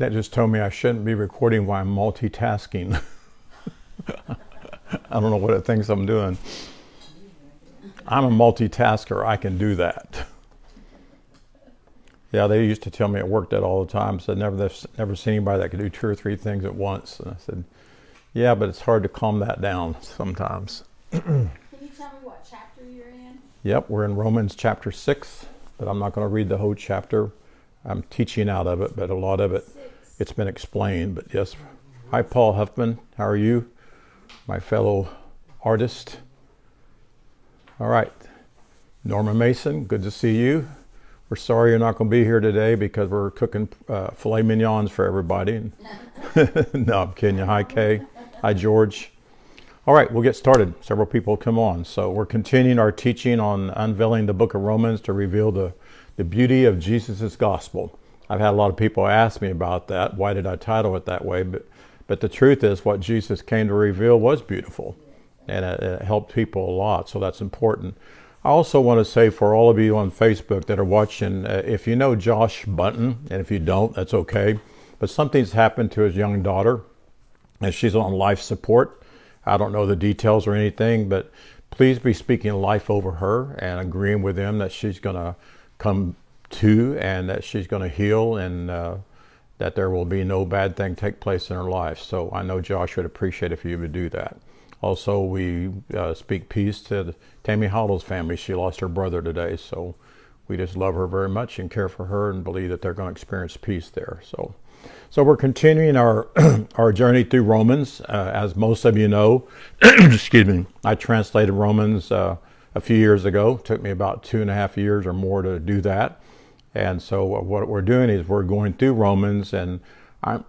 [0.00, 3.02] That just told me I shouldn't be recording while I'm multitasking.
[4.08, 6.38] I don't know what it thinks I'm doing.
[8.08, 9.22] I'm a multitasker.
[9.26, 10.26] I can do that.
[12.32, 14.20] Yeah, they used to tell me at work that all the time.
[14.20, 17.20] Said never, never seen anybody that could do two or three things at once.
[17.20, 17.64] And I said,
[18.32, 20.82] yeah, but it's hard to calm that down sometimes.
[21.10, 23.38] Can you tell me what chapter you're in?
[23.64, 25.44] Yep, we're in Romans chapter six,
[25.76, 27.32] but I'm not going to read the whole chapter.
[27.84, 29.68] I'm teaching out of it, but a lot of it.
[30.20, 31.16] It's been explained.
[31.16, 31.56] But yes,
[32.10, 33.00] hi, Paul Huffman.
[33.16, 33.68] How are you,
[34.46, 35.08] my fellow
[35.64, 36.20] artist?
[37.80, 38.12] All right,
[39.02, 39.84] Norma Mason.
[39.84, 40.68] Good to see you.
[41.30, 44.90] We're sorry you're not going to be here today because we're cooking uh, filet mignons
[44.90, 45.72] for everybody.
[46.74, 47.44] no, I'm kidding you.
[47.44, 48.02] Hi, Kay.
[48.42, 49.12] Hi, George.
[49.86, 50.74] All right, we'll get started.
[50.84, 51.84] Several people come on.
[51.84, 55.72] So we're continuing our teaching on unveiling the book of Romans to reveal the,
[56.16, 57.98] the beauty of Jesus' gospel.
[58.30, 60.16] I've had a lot of people ask me about that.
[60.16, 61.42] Why did I title it that way?
[61.42, 61.66] But,
[62.06, 64.96] but the truth is, what Jesus came to reveal was beautiful,
[65.48, 67.08] and it, it helped people a lot.
[67.08, 67.96] So that's important.
[68.44, 71.62] I also want to say for all of you on Facebook that are watching, uh,
[71.66, 74.60] if you know Josh Bunton, and if you don't, that's okay.
[75.00, 76.82] But something's happened to his young daughter,
[77.60, 79.02] and she's on life support.
[79.44, 81.32] I don't know the details or anything, but
[81.70, 85.34] please be speaking life over her and agreeing with him that she's going to
[85.78, 86.14] come
[86.50, 88.96] to and that she's going to heal and uh,
[89.58, 91.98] that there will be no bad thing take place in her life.
[91.98, 94.36] So I know Josh would appreciate if you would do that.
[94.82, 98.36] Also, we uh, speak peace to Tammy Hollow's family.
[98.36, 99.94] She lost her brother today, so
[100.48, 103.08] we just love her very much and care for her and believe that they're going
[103.08, 104.20] to experience peace there.
[104.24, 104.54] So,
[105.10, 106.28] so we're continuing our
[106.76, 108.00] our journey through Romans.
[108.08, 109.46] Uh, as most of you know,
[109.82, 112.36] excuse me, I translated Romans uh,
[112.74, 113.56] a few years ago.
[113.56, 116.22] It took me about two and a half years or more to do that.
[116.74, 119.80] And so what we're doing is we're going through Romans, and
[120.22, 120.44] I'm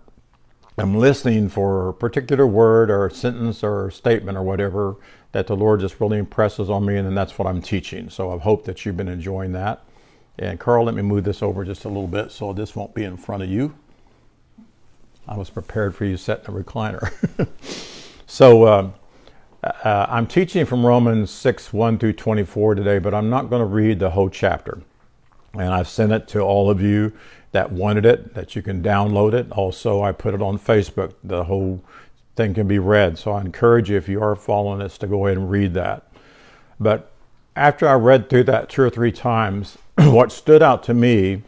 [0.77, 4.95] I'm listening for a particular word or sentence or statement or whatever
[5.31, 8.09] that the Lord just really impresses on me, and then that's what I'm teaching.
[8.09, 9.83] So I hope that you've been enjoying that.
[10.37, 13.03] And Carl, let me move this over just a little bit so this won't be
[13.03, 13.75] in front of you.
[15.27, 17.11] I was prepared for you to sit in a recliner.
[18.27, 18.91] so uh,
[19.63, 23.65] uh, I'm teaching from Romans 6 1 through 24 today, but I'm not going to
[23.65, 24.81] read the whole chapter.
[25.53, 27.13] And I've sent it to all of you
[27.51, 29.51] that wanted it, that you can download it.
[29.51, 31.13] Also, I put it on Facebook.
[31.23, 31.83] The whole
[32.35, 33.17] thing can be read.
[33.17, 36.07] So I encourage you, if you are following us, to go ahead and read that.
[36.79, 37.11] But
[37.55, 41.43] after I read through that two or three times, what stood out to me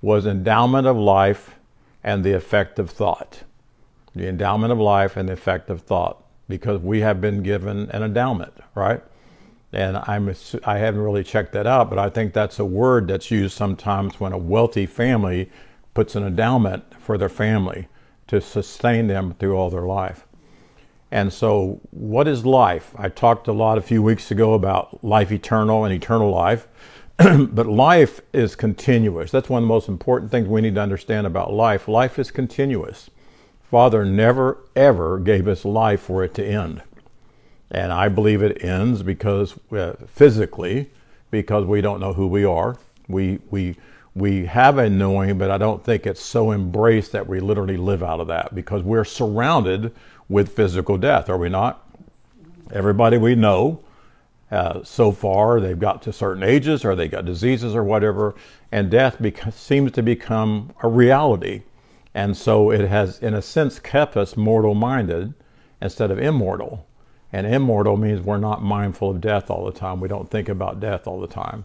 [0.00, 1.56] was endowment of life
[2.04, 3.42] and the effect of thought.
[4.14, 8.02] The endowment of life and the effect of thought, because we have been given an
[8.02, 9.02] endowment, right?
[9.72, 10.34] And I'm
[10.64, 14.18] I haven't really checked that out, but I think that's a word that's used sometimes
[14.18, 15.50] when a wealthy family
[15.92, 17.88] puts an endowment for their family
[18.28, 20.26] to sustain them through all their life.
[21.10, 22.94] And so, what is life?
[22.96, 26.68] I talked a lot a few weeks ago about life eternal and eternal life,
[27.16, 29.30] but life is continuous.
[29.30, 31.88] That's one of the most important things we need to understand about life.
[31.88, 33.10] Life is continuous.
[33.62, 36.82] Father never, ever gave us life for it to end.
[37.70, 40.90] And I believe it ends because uh, physically,
[41.30, 42.78] because we don't know who we are.
[43.08, 43.76] We, we,
[44.14, 48.02] we have a knowing, but I don't think it's so embraced that we literally live
[48.02, 49.94] out of that because we're surrounded
[50.28, 51.86] with physical death, are we not?
[52.72, 53.82] Everybody we know
[54.50, 58.34] uh, so far, they've got to certain ages or they got diseases or whatever,
[58.72, 59.20] and death
[59.54, 61.62] seems to become a reality.
[62.14, 65.34] And so it has, in a sense, kept us mortal minded
[65.80, 66.87] instead of immortal.
[67.32, 70.00] And immortal means we're not mindful of death all the time.
[70.00, 71.64] We don't think about death all the time.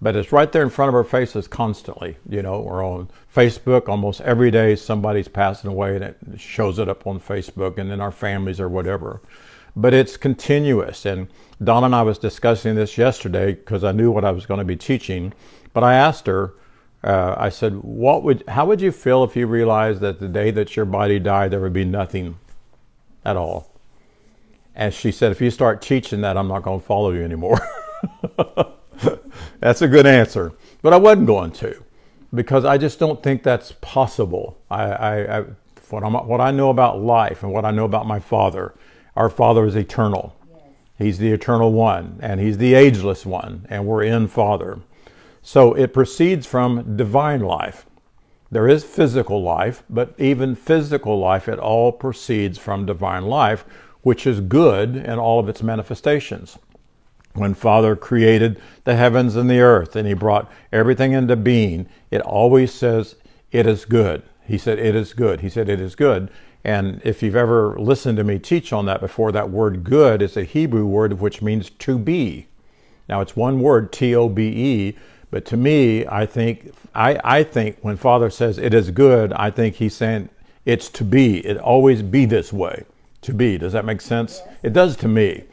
[0.00, 2.16] But it's right there in front of our faces constantly.
[2.28, 6.88] You know, we're on Facebook almost every day, somebody's passing away and it shows it
[6.88, 9.20] up on Facebook and in our families or whatever.
[9.74, 11.04] But it's continuous.
[11.04, 11.28] And
[11.62, 14.64] Don and I was discussing this yesterday because I knew what I was going to
[14.64, 15.32] be teaching.
[15.72, 16.54] But I asked her,
[17.04, 18.42] uh, I said, "What would?
[18.48, 21.60] How would you feel if you realized that the day that your body died, there
[21.60, 22.38] would be nothing
[23.24, 23.77] at all?"
[24.78, 27.58] And she said, if you start teaching that, I'm not going to follow you anymore.
[29.58, 30.52] that's a good answer.
[30.82, 31.82] But I wasn't going to
[32.32, 34.56] because I just don't think that's possible.
[34.70, 35.44] I, I, I
[35.90, 38.72] what, what, i know about life and what I know about my Father,
[39.16, 40.36] our Father is eternal.
[40.48, 40.60] Yes.
[40.96, 44.78] He's the eternal one and He's the ageless one, and we're in Father.
[45.42, 47.84] So it proceeds from divine life.
[48.50, 53.64] There is physical life, but even physical life, it all proceeds from divine life,
[54.02, 56.58] which is good in all of its manifestations.
[57.34, 62.20] When Father created the heavens and the earth and He brought everything into being, it
[62.22, 63.16] always says
[63.52, 64.22] it is good.
[64.44, 65.40] He said, It is good.
[65.40, 66.30] He said, It is good.
[66.64, 70.36] And if you've ever listened to me teach on that before, that word good is
[70.36, 72.46] a Hebrew word which means to be.
[73.08, 74.98] Now it's one word, T O B E,
[75.30, 79.50] but to me, I think I, I think when Father says it is good, I
[79.50, 80.30] think he's saying
[80.64, 81.46] it's to be.
[81.46, 82.84] It always be this way.
[83.22, 83.58] To be.
[83.58, 84.40] Does that make sense?
[84.44, 84.56] Yes.
[84.62, 85.44] It does to me.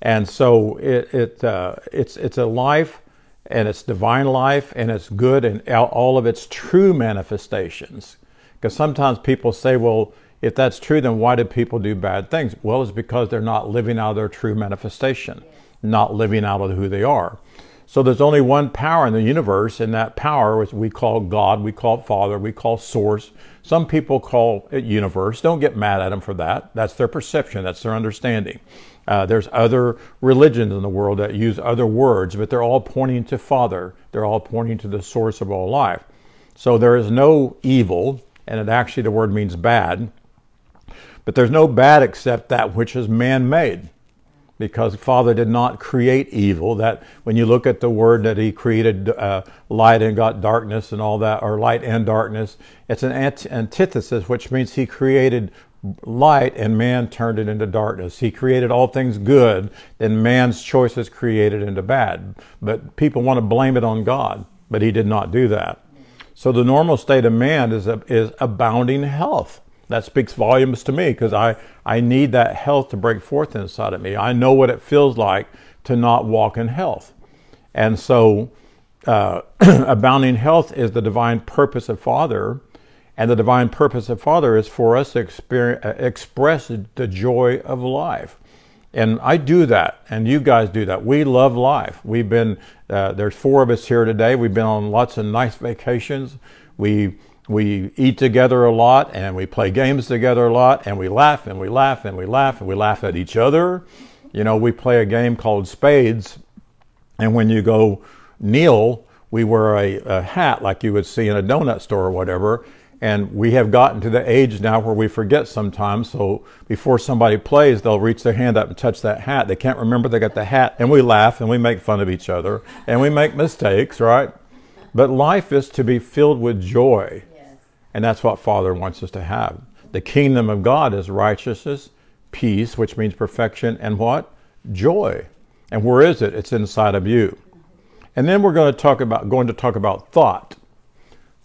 [0.00, 3.00] And so it, it uh, it's it's a life
[3.46, 8.18] and it's divine life and it's good in all of its true manifestations.
[8.54, 10.12] Because sometimes people say, well,
[10.42, 12.54] if that's true, then why do people do bad things?
[12.62, 15.42] Well, it's because they're not living out their true manifestation,
[15.82, 17.38] not living out of who they are.
[17.90, 21.62] So there's only one power in the universe, and that power is we call God,
[21.62, 23.30] we call Father, we call Source.
[23.62, 25.40] Some people call it universe.
[25.40, 26.68] Don't get mad at them for that.
[26.74, 28.60] That's their perception, that's their understanding.
[29.06, 33.24] Uh, there's other religions in the world that use other words, but they're all pointing
[33.24, 33.94] to Father.
[34.12, 36.04] They're all pointing to the source of all life.
[36.54, 40.12] So there is no evil, and it actually the word means bad.
[41.24, 43.88] But there's no bad except that which is man made
[44.58, 46.74] because Father did not create evil.
[46.74, 50.92] That when you look at the word that He created uh, light and got darkness
[50.92, 52.56] and all that, or light and darkness,
[52.88, 55.52] it's an antithesis, which means He created
[56.04, 58.18] light and man turned it into darkness.
[58.18, 62.34] He created all things good, then man's choices created into bad.
[62.60, 65.84] But people want to blame it on God, but He did not do that.
[66.34, 71.10] So the normal state of man is, is abounding health that speaks volumes to me
[71.10, 74.16] because I, I need that health to break forth inside of me.
[74.16, 75.46] I know what it feels like
[75.84, 77.12] to not walk in health.
[77.74, 78.50] And so,
[79.06, 82.60] uh, abounding health is the divine purpose of Father.
[83.16, 87.80] And the divine purpose of Father is for us to uh, express the joy of
[87.80, 88.38] life.
[88.92, 91.04] And I do that, and you guys do that.
[91.04, 92.00] We love life.
[92.04, 92.58] We've been,
[92.88, 94.34] uh, there's four of us here today.
[94.34, 96.38] We've been on lots of nice vacations.
[96.78, 101.08] We we eat together a lot and we play games together a lot and we
[101.08, 103.84] laugh and we laugh and we laugh and we laugh at each other.
[104.32, 106.38] You know, we play a game called Spades,
[107.18, 108.02] and when you go
[108.38, 112.10] kneel, we wear a, a hat like you would see in a donut store or
[112.10, 112.66] whatever.
[113.00, 116.10] And we have gotten to the age now where we forget sometimes.
[116.10, 119.48] So before somebody plays, they'll reach their hand up and touch that hat.
[119.48, 122.10] They can't remember they got the hat, and we laugh and we make fun of
[122.10, 124.30] each other and we make mistakes, right?
[124.94, 127.22] But life is to be filled with joy.
[127.94, 129.60] And that's what Father wants us to have.
[129.92, 131.90] The kingdom of God is righteousness,
[132.30, 134.32] peace, which means perfection, and what?
[134.72, 135.26] Joy.
[135.70, 136.34] And where is it?
[136.34, 137.36] It's inside of you.
[138.16, 140.56] And then we're going to talk about going to talk about thought.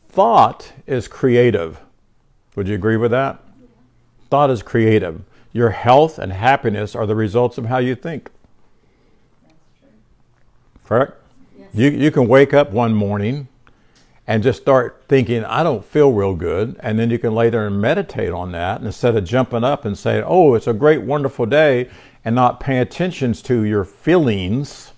[0.09, 1.79] Thought is creative.
[2.55, 3.39] Would you agree with that?
[4.29, 5.21] Thought is creative.
[5.53, 8.29] Your health and happiness are the results of how you think.
[10.85, 11.13] Correct?
[11.57, 11.69] Yes.
[11.73, 13.47] You, you can wake up one morning
[14.25, 16.77] and just start thinking, I don't feel real good.
[16.79, 19.97] And then you can lay there and meditate on that instead of jumping up and
[19.97, 21.89] saying, Oh, it's a great, wonderful day,
[22.23, 24.93] and not pay attention to your feelings.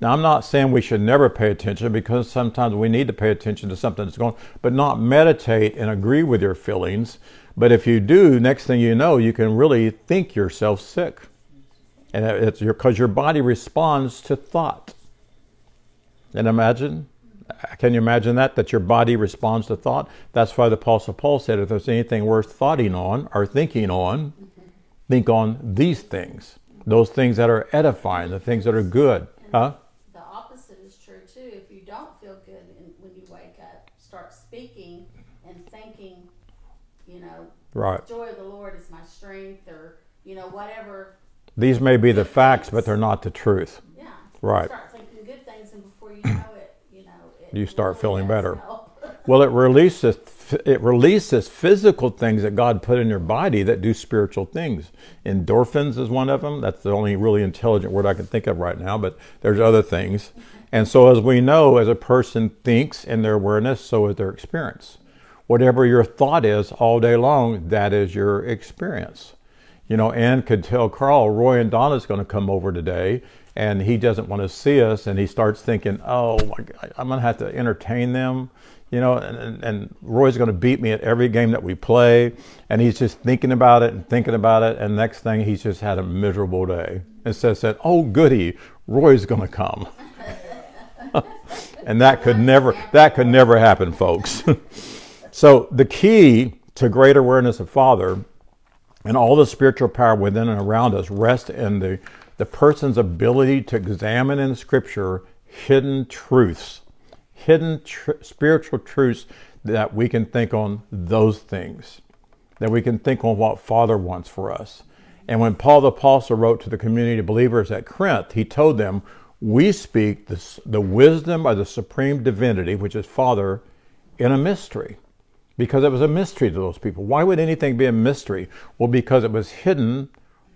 [0.00, 3.30] Now, I'm not saying we should never pay attention because sometimes we need to pay
[3.30, 7.18] attention to something that's going, but not meditate and agree with your feelings.
[7.56, 11.20] But if you do, next thing you know, you can really think yourself sick.
[12.12, 14.94] And it's your because your, your body responds to thought.
[16.34, 17.08] And imagine
[17.78, 18.56] can you imagine that?
[18.56, 20.08] That your body responds to thought?
[20.32, 24.32] That's why the Apostle Paul said, if there's anything worth thoughting on or thinking on,
[25.08, 26.58] think on these things.
[26.86, 29.26] Those things that are edifying, the things that are good.
[29.52, 29.74] huh?
[30.12, 31.50] The opposite is true too.
[31.52, 32.62] If you don't feel good
[32.98, 35.06] when you wake up, start speaking
[35.46, 36.28] and thinking,
[37.06, 38.04] you know, right.
[38.06, 41.16] joy of the Lord is my strength or, you know, whatever.
[41.56, 43.82] These may be the facts, but they're not the truth.
[43.96, 44.06] Yeah.
[44.40, 44.66] Right.
[44.66, 46.42] Start thinking good things, and before you know
[47.52, 48.60] you start feeling better.
[49.26, 50.16] Well, it releases
[50.66, 54.90] it releases physical things that God put in your body that do spiritual things.
[55.24, 56.60] Endorphins is one of them.
[56.60, 59.82] That's the only really intelligent word I can think of right now, but there's other
[59.82, 60.32] things.
[60.70, 64.30] And so, as we know, as a person thinks in their awareness, so is their
[64.30, 64.98] experience.
[65.46, 69.34] Whatever your thought is all day long, that is your experience.
[69.86, 73.22] You know, Ann could tell Carl, Roy and Donna's going to come over today
[73.56, 76.38] and he doesn't want to see us and he starts thinking oh
[76.96, 78.50] i'm going to have to entertain them
[78.90, 82.32] you know and, and roy's going to beat me at every game that we play
[82.70, 85.80] and he's just thinking about it and thinking about it and next thing he's just
[85.80, 87.02] had a miserable day.
[87.24, 88.56] And says that oh goody
[88.86, 89.86] roy's going to come.
[91.84, 94.42] And that could never that could never happen folks.
[95.34, 98.22] So the key to greater awareness of father
[99.02, 101.98] and all the spiritual power within and around us rest in the
[102.36, 106.80] the person's ability to examine in Scripture hidden truths,
[107.32, 109.26] hidden tr- spiritual truths
[109.64, 112.00] that we can think on those things,
[112.58, 114.82] that we can think on what Father wants for us.
[115.28, 118.78] And when Paul the Apostle wrote to the community of believers at Corinth, he told
[118.78, 119.02] them,
[119.40, 123.62] We speak the, the wisdom of the supreme divinity, which is Father,
[124.18, 124.96] in a mystery.
[125.58, 127.04] Because it was a mystery to those people.
[127.04, 128.48] Why would anything be a mystery?
[128.78, 130.08] Well, because it was hidden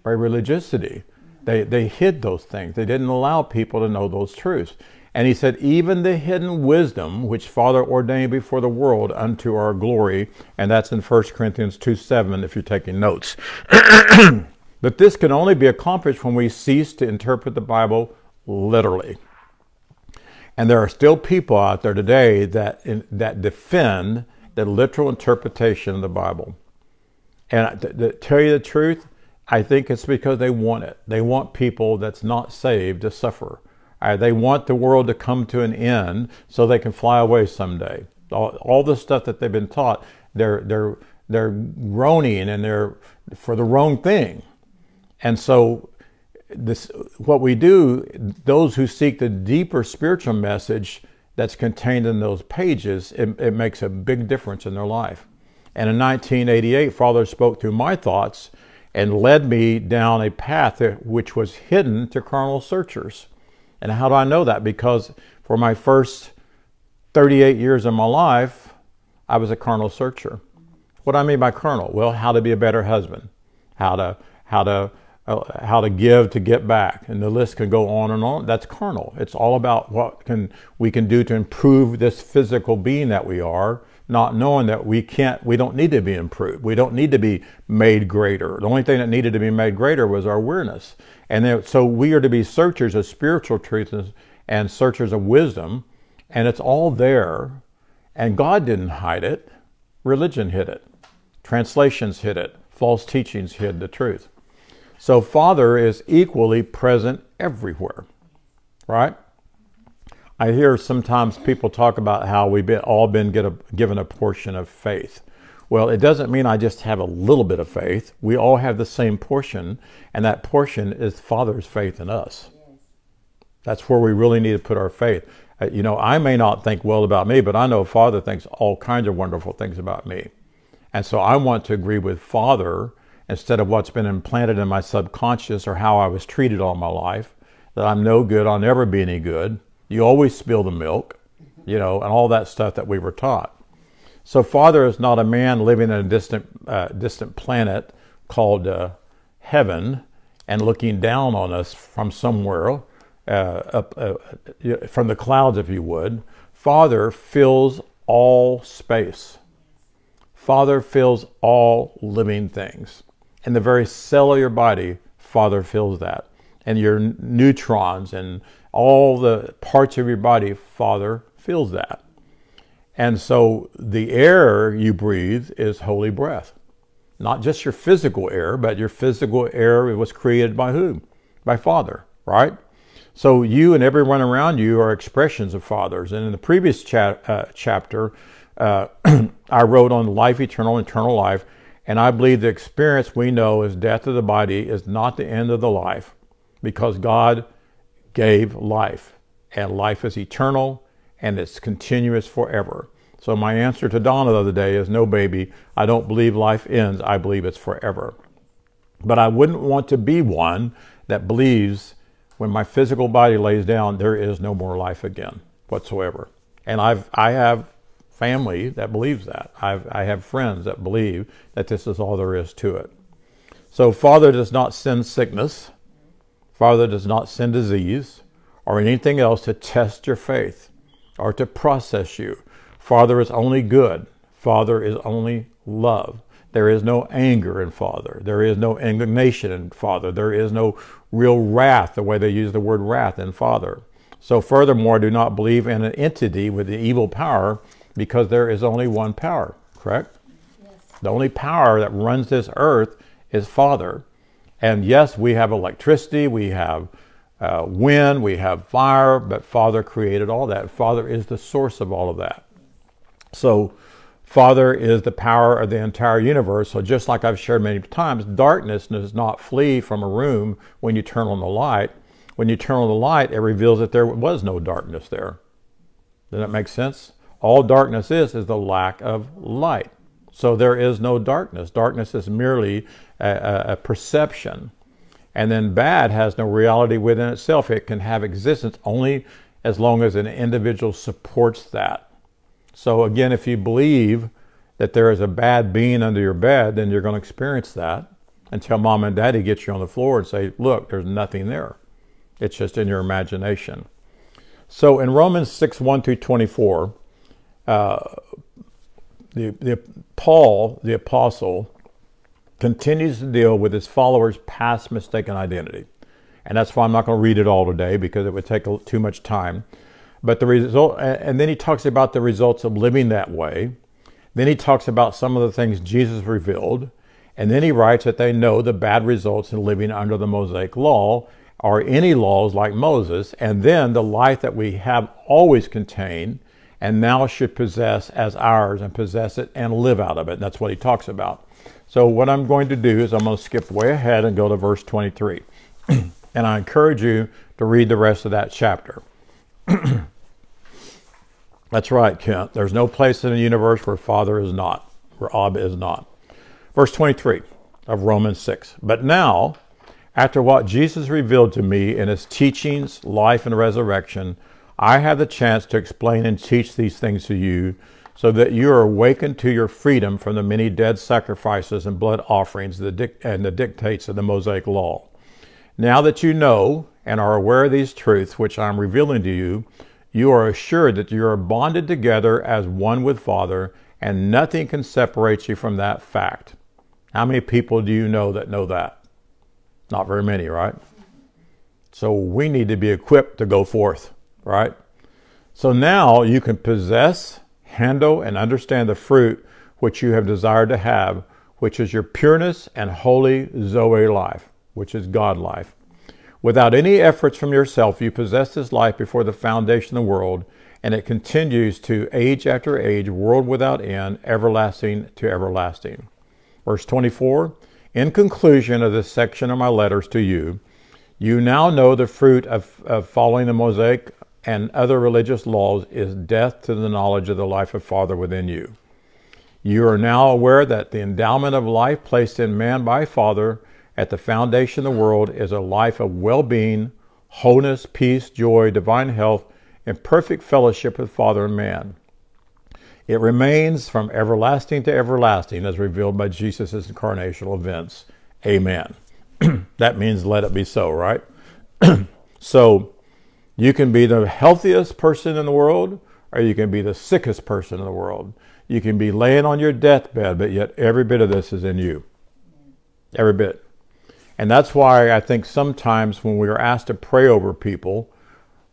[0.02, 1.04] by religiousity.
[1.46, 2.74] They, they hid those things.
[2.74, 4.74] They didn't allow people to know those truths.
[5.14, 9.72] And he said, even the hidden wisdom which Father ordained before the world unto our
[9.72, 10.28] glory.
[10.58, 13.36] And that's in 1 Corinthians 2 7, if you're taking notes.
[13.70, 18.14] but this can only be accomplished when we cease to interpret the Bible
[18.46, 19.16] literally.
[20.56, 24.24] And there are still people out there today that, that defend
[24.56, 26.56] the literal interpretation of the Bible.
[27.50, 29.06] And to, to tell you the truth,
[29.48, 30.98] I think it's because they want it.
[31.06, 33.60] They want people that's not saved to suffer.
[34.02, 37.46] Uh, they want the world to come to an end so they can fly away
[37.46, 38.06] someday.
[38.32, 40.98] All, all the stuff that they've been taught, they're they're
[41.28, 42.96] they're groaning and they're
[43.34, 44.42] for the wrong thing.
[45.22, 45.90] And so
[46.48, 48.04] this what we do,
[48.44, 51.02] those who seek the deeper spiritual message
[51.36, 55.26] that's contained in those pages, it, it makes a big difference in their life.
[55.74, 58.50] And in 1988, Father spoke through my thoughts
[58.96, 63.26] and led me down a path which was hidden to carnal searchers.
[63.78, 64.64] And how do I know that?
[64.64, 65.12] Because
[65.42, 66.30] for my first
[67.12, 68.72] 38 years of my life,
[69.28, 70.40] I was a carnal searcher.
[71.04, 71.90] What do I mean by carnal?
[71.92, 73.28] Well, how to be a better husband,
[73.74, 74.90] how to how to
[75.26, 78.46] uh, how to give to get back, and the list can go on and on.
[78.46, 79.14] That's carnal.
[79.18, 83.40] It's all about what can we can do to improve this physical being that we
[83.40, 86.62] are, not knowing that we can't, we don't need to be improved.
[86.62, 88.58] We don't need to be made greater.
[88.60, 90.94] The only thing that needed to be made greater was our awareness.
[91.28, 93.92] And then, so we are to be searchers of spiritual truth
[94.46, 95.84] and searchers of wisdom,
[96.30, 97.62] and it's all there.
[98.14, 99.48] And God didn't hide it.
[100.04, 100.84] Religion hid it.
[101.42, 102.56] Translations hid it.
[102.70, 104.28] False teachings hid the truth.
[104.98, 108.06] So Father is equally present everywhere,
[108.86, 109.16] right?
[110.38, 114.54] I hear sometimes people talk about how we've been, all been a, given a portion
[114.54, 115.22] of faith.
[115.70, 118.12] Well, it doesn't mean I just have a little bit of faith.
[118.20, 119.78] We all have the same portion,
[120.12, 122.50] and that portion is Father's faith in us.
[123.62, 125.24] That's where we really need to put our faith.
[125.58, 128.44] Uh, you know, I may not think well about me, but I know Father thinks
[128.46, 130.28] all kinds of wonderful things about me.
[130.92, 132.92] And so I want to agree with Father
[133.26, 136.88] instead of what's been implanted in my subconscious or how I was treated all my
[136.88, 137.34] life,
[137.74, 139.60] that I'm no good, I'll never be any good.
[139.88, 141.18] You always spill the milk,
[141.64, 143.52] you know, and all that stuff that we were taught.
[144.24, 147.92] So Father is not a man living in a distant, uh, distant planet
[148.28, 148.90] called uh,
[149.38, 150.02] heaven
[150.48, 152.82] and looking down on us from somewhere,
[153.28, 153.30] uh,
[153.72, 154.14] up, uh,
[154.88, 156.22] from the clouds, if you would.
[156.52, 159.38] Father fills all space.
[160.34, 163.02] Father fills all living things.
[163.44, 166.26] In the very cell of your body, Father fills that.
[166.66, 168.42] And your neutrons and
[168.72, 172.02] all the parts of your body, Father fills that.
[172.98, 176.52] And so the air you breathe is holy breath.
[177.18, 181.06] Not just your physical air, but your physical air was created by whom?
[181.44, 182.54] By Father, right?
[183.14, 186.12] So you and everyone around you are expressions of fathers.
[186.12, 188.12] And in the previous cha- uh, chapter,
[188.56, 188.88] uh,
[189.50, 191.44] I wrote on life eternal, eternal life.
[191.86, 195.26] And I believe the experience we know as death of the body is not the
[195.26, 196.15] end of the life
[196.66, 197.44] because God
[198.12, 199.14] gave life.
[199.52, 200.82] And life is eternal
[201.22, 202.90] and it's continuous forever.
[203.20, 206.66] So my answer to Donna the other day is no, baby, I don't believe life
[206.68, 207.00] ends.
[207.02, 208.14] I believe it's forever.
[209.04, 210.74] But I wouldn't want to be one
[211.06, 211.94] that believes
[212.36, 216.28] when my physical body lays down, there is no more life again whatsoever.
[216.66, 217.72] And I've, I have
[218.10, 219.52] family that believes that.
[219.62, 222.90] I've, I have friends that believe that this is all there is to it.
[223.70, 225.70] So, Father does not send sickness,
[226.56, 228.22] Father does not send disease
[228.64, 230.70] or anything else to test your faith
[231.18, 232.42] or to process you.
[232.78, 236.22] Father is only good, Father is only love.
[236.52, 238.22] There is no anger in Father.
[238.24, 240.10] There is no indignation in Father.
[240.10, 240.78] There is no
[241.12, 243.82] real wrath, the way they use the word wrath in Father.
[244.20, 247.58] So, furthermore, do not believe in an entity with the evil power
[247.94, 250.16] because there is only one power, correct?
[250.62, 250.72] Yes.
[251.02, 252.96] The only power that runs this earth
[253.30, 254.04] is Father.
[254.60, 256.88] And yes, we have electricity, we have
[257.40, 260.70] uh, wind, we have fire, but Father created all that.
[260.70, 262.44] Father is the source of all of that.
[263.32, 263.74] So,
[264.24, 266.70] Father is the power of the entire universe.
[266.70, 270.96] So, just like I've shared many times, darkness does not flee from a room when
[270.96, 271.90] you turn on the light.
[272.36, 275.38] When you turn on the light, it reveals that there was no darkness there.
[276.30, 277.12] Does that make sense?
[277.40, 279.90] All darkness is is the lack of light.
[280.36, 281.70] So there is no darkness.
[281.70, 282.86] Darkness is merely
[283.18, 284.70] a, a, perception.
[285.34, 287.70] And then bad has no reality within itself.
[287.70, 289.24] It can have existence only
[289.64, 292.10] as long as an individual supports that.
[292.74, 294.28] So again, if you believe
[294.76, 298.12] that there is a bad being under your bed, then you're going to experience that
[298.52, 301.76] until mom and daddy get you on the floor and say, look, there's nothing there.
[302.40, 303.86] It's just in your imagination.
[304.68, 306.92] So in Romans 6 1 through 24,
[307.66, 307.98] uh,
[309.36, 309.78] the, the,
[310.16, 311.70] Paul, the apostle,
[312.58, 315.84] continues to deal with his followers' past mistaken identity.
[316.46, 318.64] And that's why I'm not going to read it all today because it would take
[318.86, 319.64] too much time.
[320.22, 323.72] But the result, and then he talks about the results of living that way.
[324.34, 326.90] Then he talks about some of the things Jesus revealed.
[327.36, 330.76] And then he writes that they know the bad results in living under the Mosaic
[330.76, 331.28] law
[331.60, 336.38] or any laws like Moses, and then the life that we have always contained
[336.80, 340.38] and now should possess as ours and possess it and live out of it.
[340.38, 341.46] That's what he talks about.
[341.86, 344.48] So, what I'm going to do is I'm going to skip way ahead and go
[344.48, 345.42] to verse 23.
[345.88, 347.28] and I encourage you
[347.58, 349.02] to read the rest of that chapter.
[351.70, 352.52] That's right, Kent.
[352.52, 356.06] There's no place in the universe where Father is not, where Abba is not.
[356.74, 357.42] Verse 23
[357.86, 358.76] of Romans 6.
[358.82, 359.56] But now,
[360.14, 364.36] after what Jesus revealed to me in his teachings, life, and resurrection,
[364.78, 367.76] I have the chance to explain and teach these things to you
[368.14, 372.24] so that you are awakened to your freedom from the many dead sacrifices and blood
[372.28, 375.08] offerings and the dictates of the Mosaic law.
[375.78, 379.30] Now that you know and are aware of these truths which I am revealing to
[379.30, 379.64] you,
[380.12, 384.82] you are assured that you are bonded together as one with Father, and nothing can
[384.82, 386.54] separate you from that fact.
[387.12, 389.04] How many people do you know that know that?
[389.90, 390.74] Not very many, right?
[391.92, 394.14] So we need to be equipped to go forth,
[394.46, 394.74] right?
[395.52, 399.44] So now you can possess handle and understand the fruit
[399.78, 401.24] which you have desired to have,
[401.58, 405.74] which is your pureness and holy Zoe life, which is God life.
[406.42, 410.44] Without any efforts from yourself, you possess this life before the foundation of the world,
[410.82, 416.06] and it continues to age after age, world without end, everlasting to everlasting.
[416.64, 417.56] Verse 24
[417.94, 420.60] In conclusion of this section of my letters to you,
[421.18, 424.14] you now know the fruit of, of following the Mosaic
[424.46, 428.46] and other religious laws is death to the knowledge of the life of Father within
[428.46, 428.76] you.
[429.62, 433.60] You are now aware that the endowment of life placed in man by Father
[433.96, 436.92] at the foundation of the world is a life of well being,
[437.28, 439.44] wholeness, peace, joy, divine health,
[439.84, 441.96] and perfect fellowship with Father and man.
[443.08, 448.04] It remains from everlasting to everlasting as revealed by Jesus' incarnational events.
[448.44, 448.94] Amen.
[449.78, 451.22] that means let it be so, right?
[452.38, 452.95] so,
[453.56, 456.00] you can be the healthiest person in the world,
[456.32, 458.34] or you can be the sickest person in the world.
[458.68, 461.78] You can be laying on your deathbed, but yet every bit of this is in
[461.78, 462.04] you.
[463.14, 463.64] Every bit.
[464.38, 468.12] And that's why I think sometimes when we are asked to pray over people,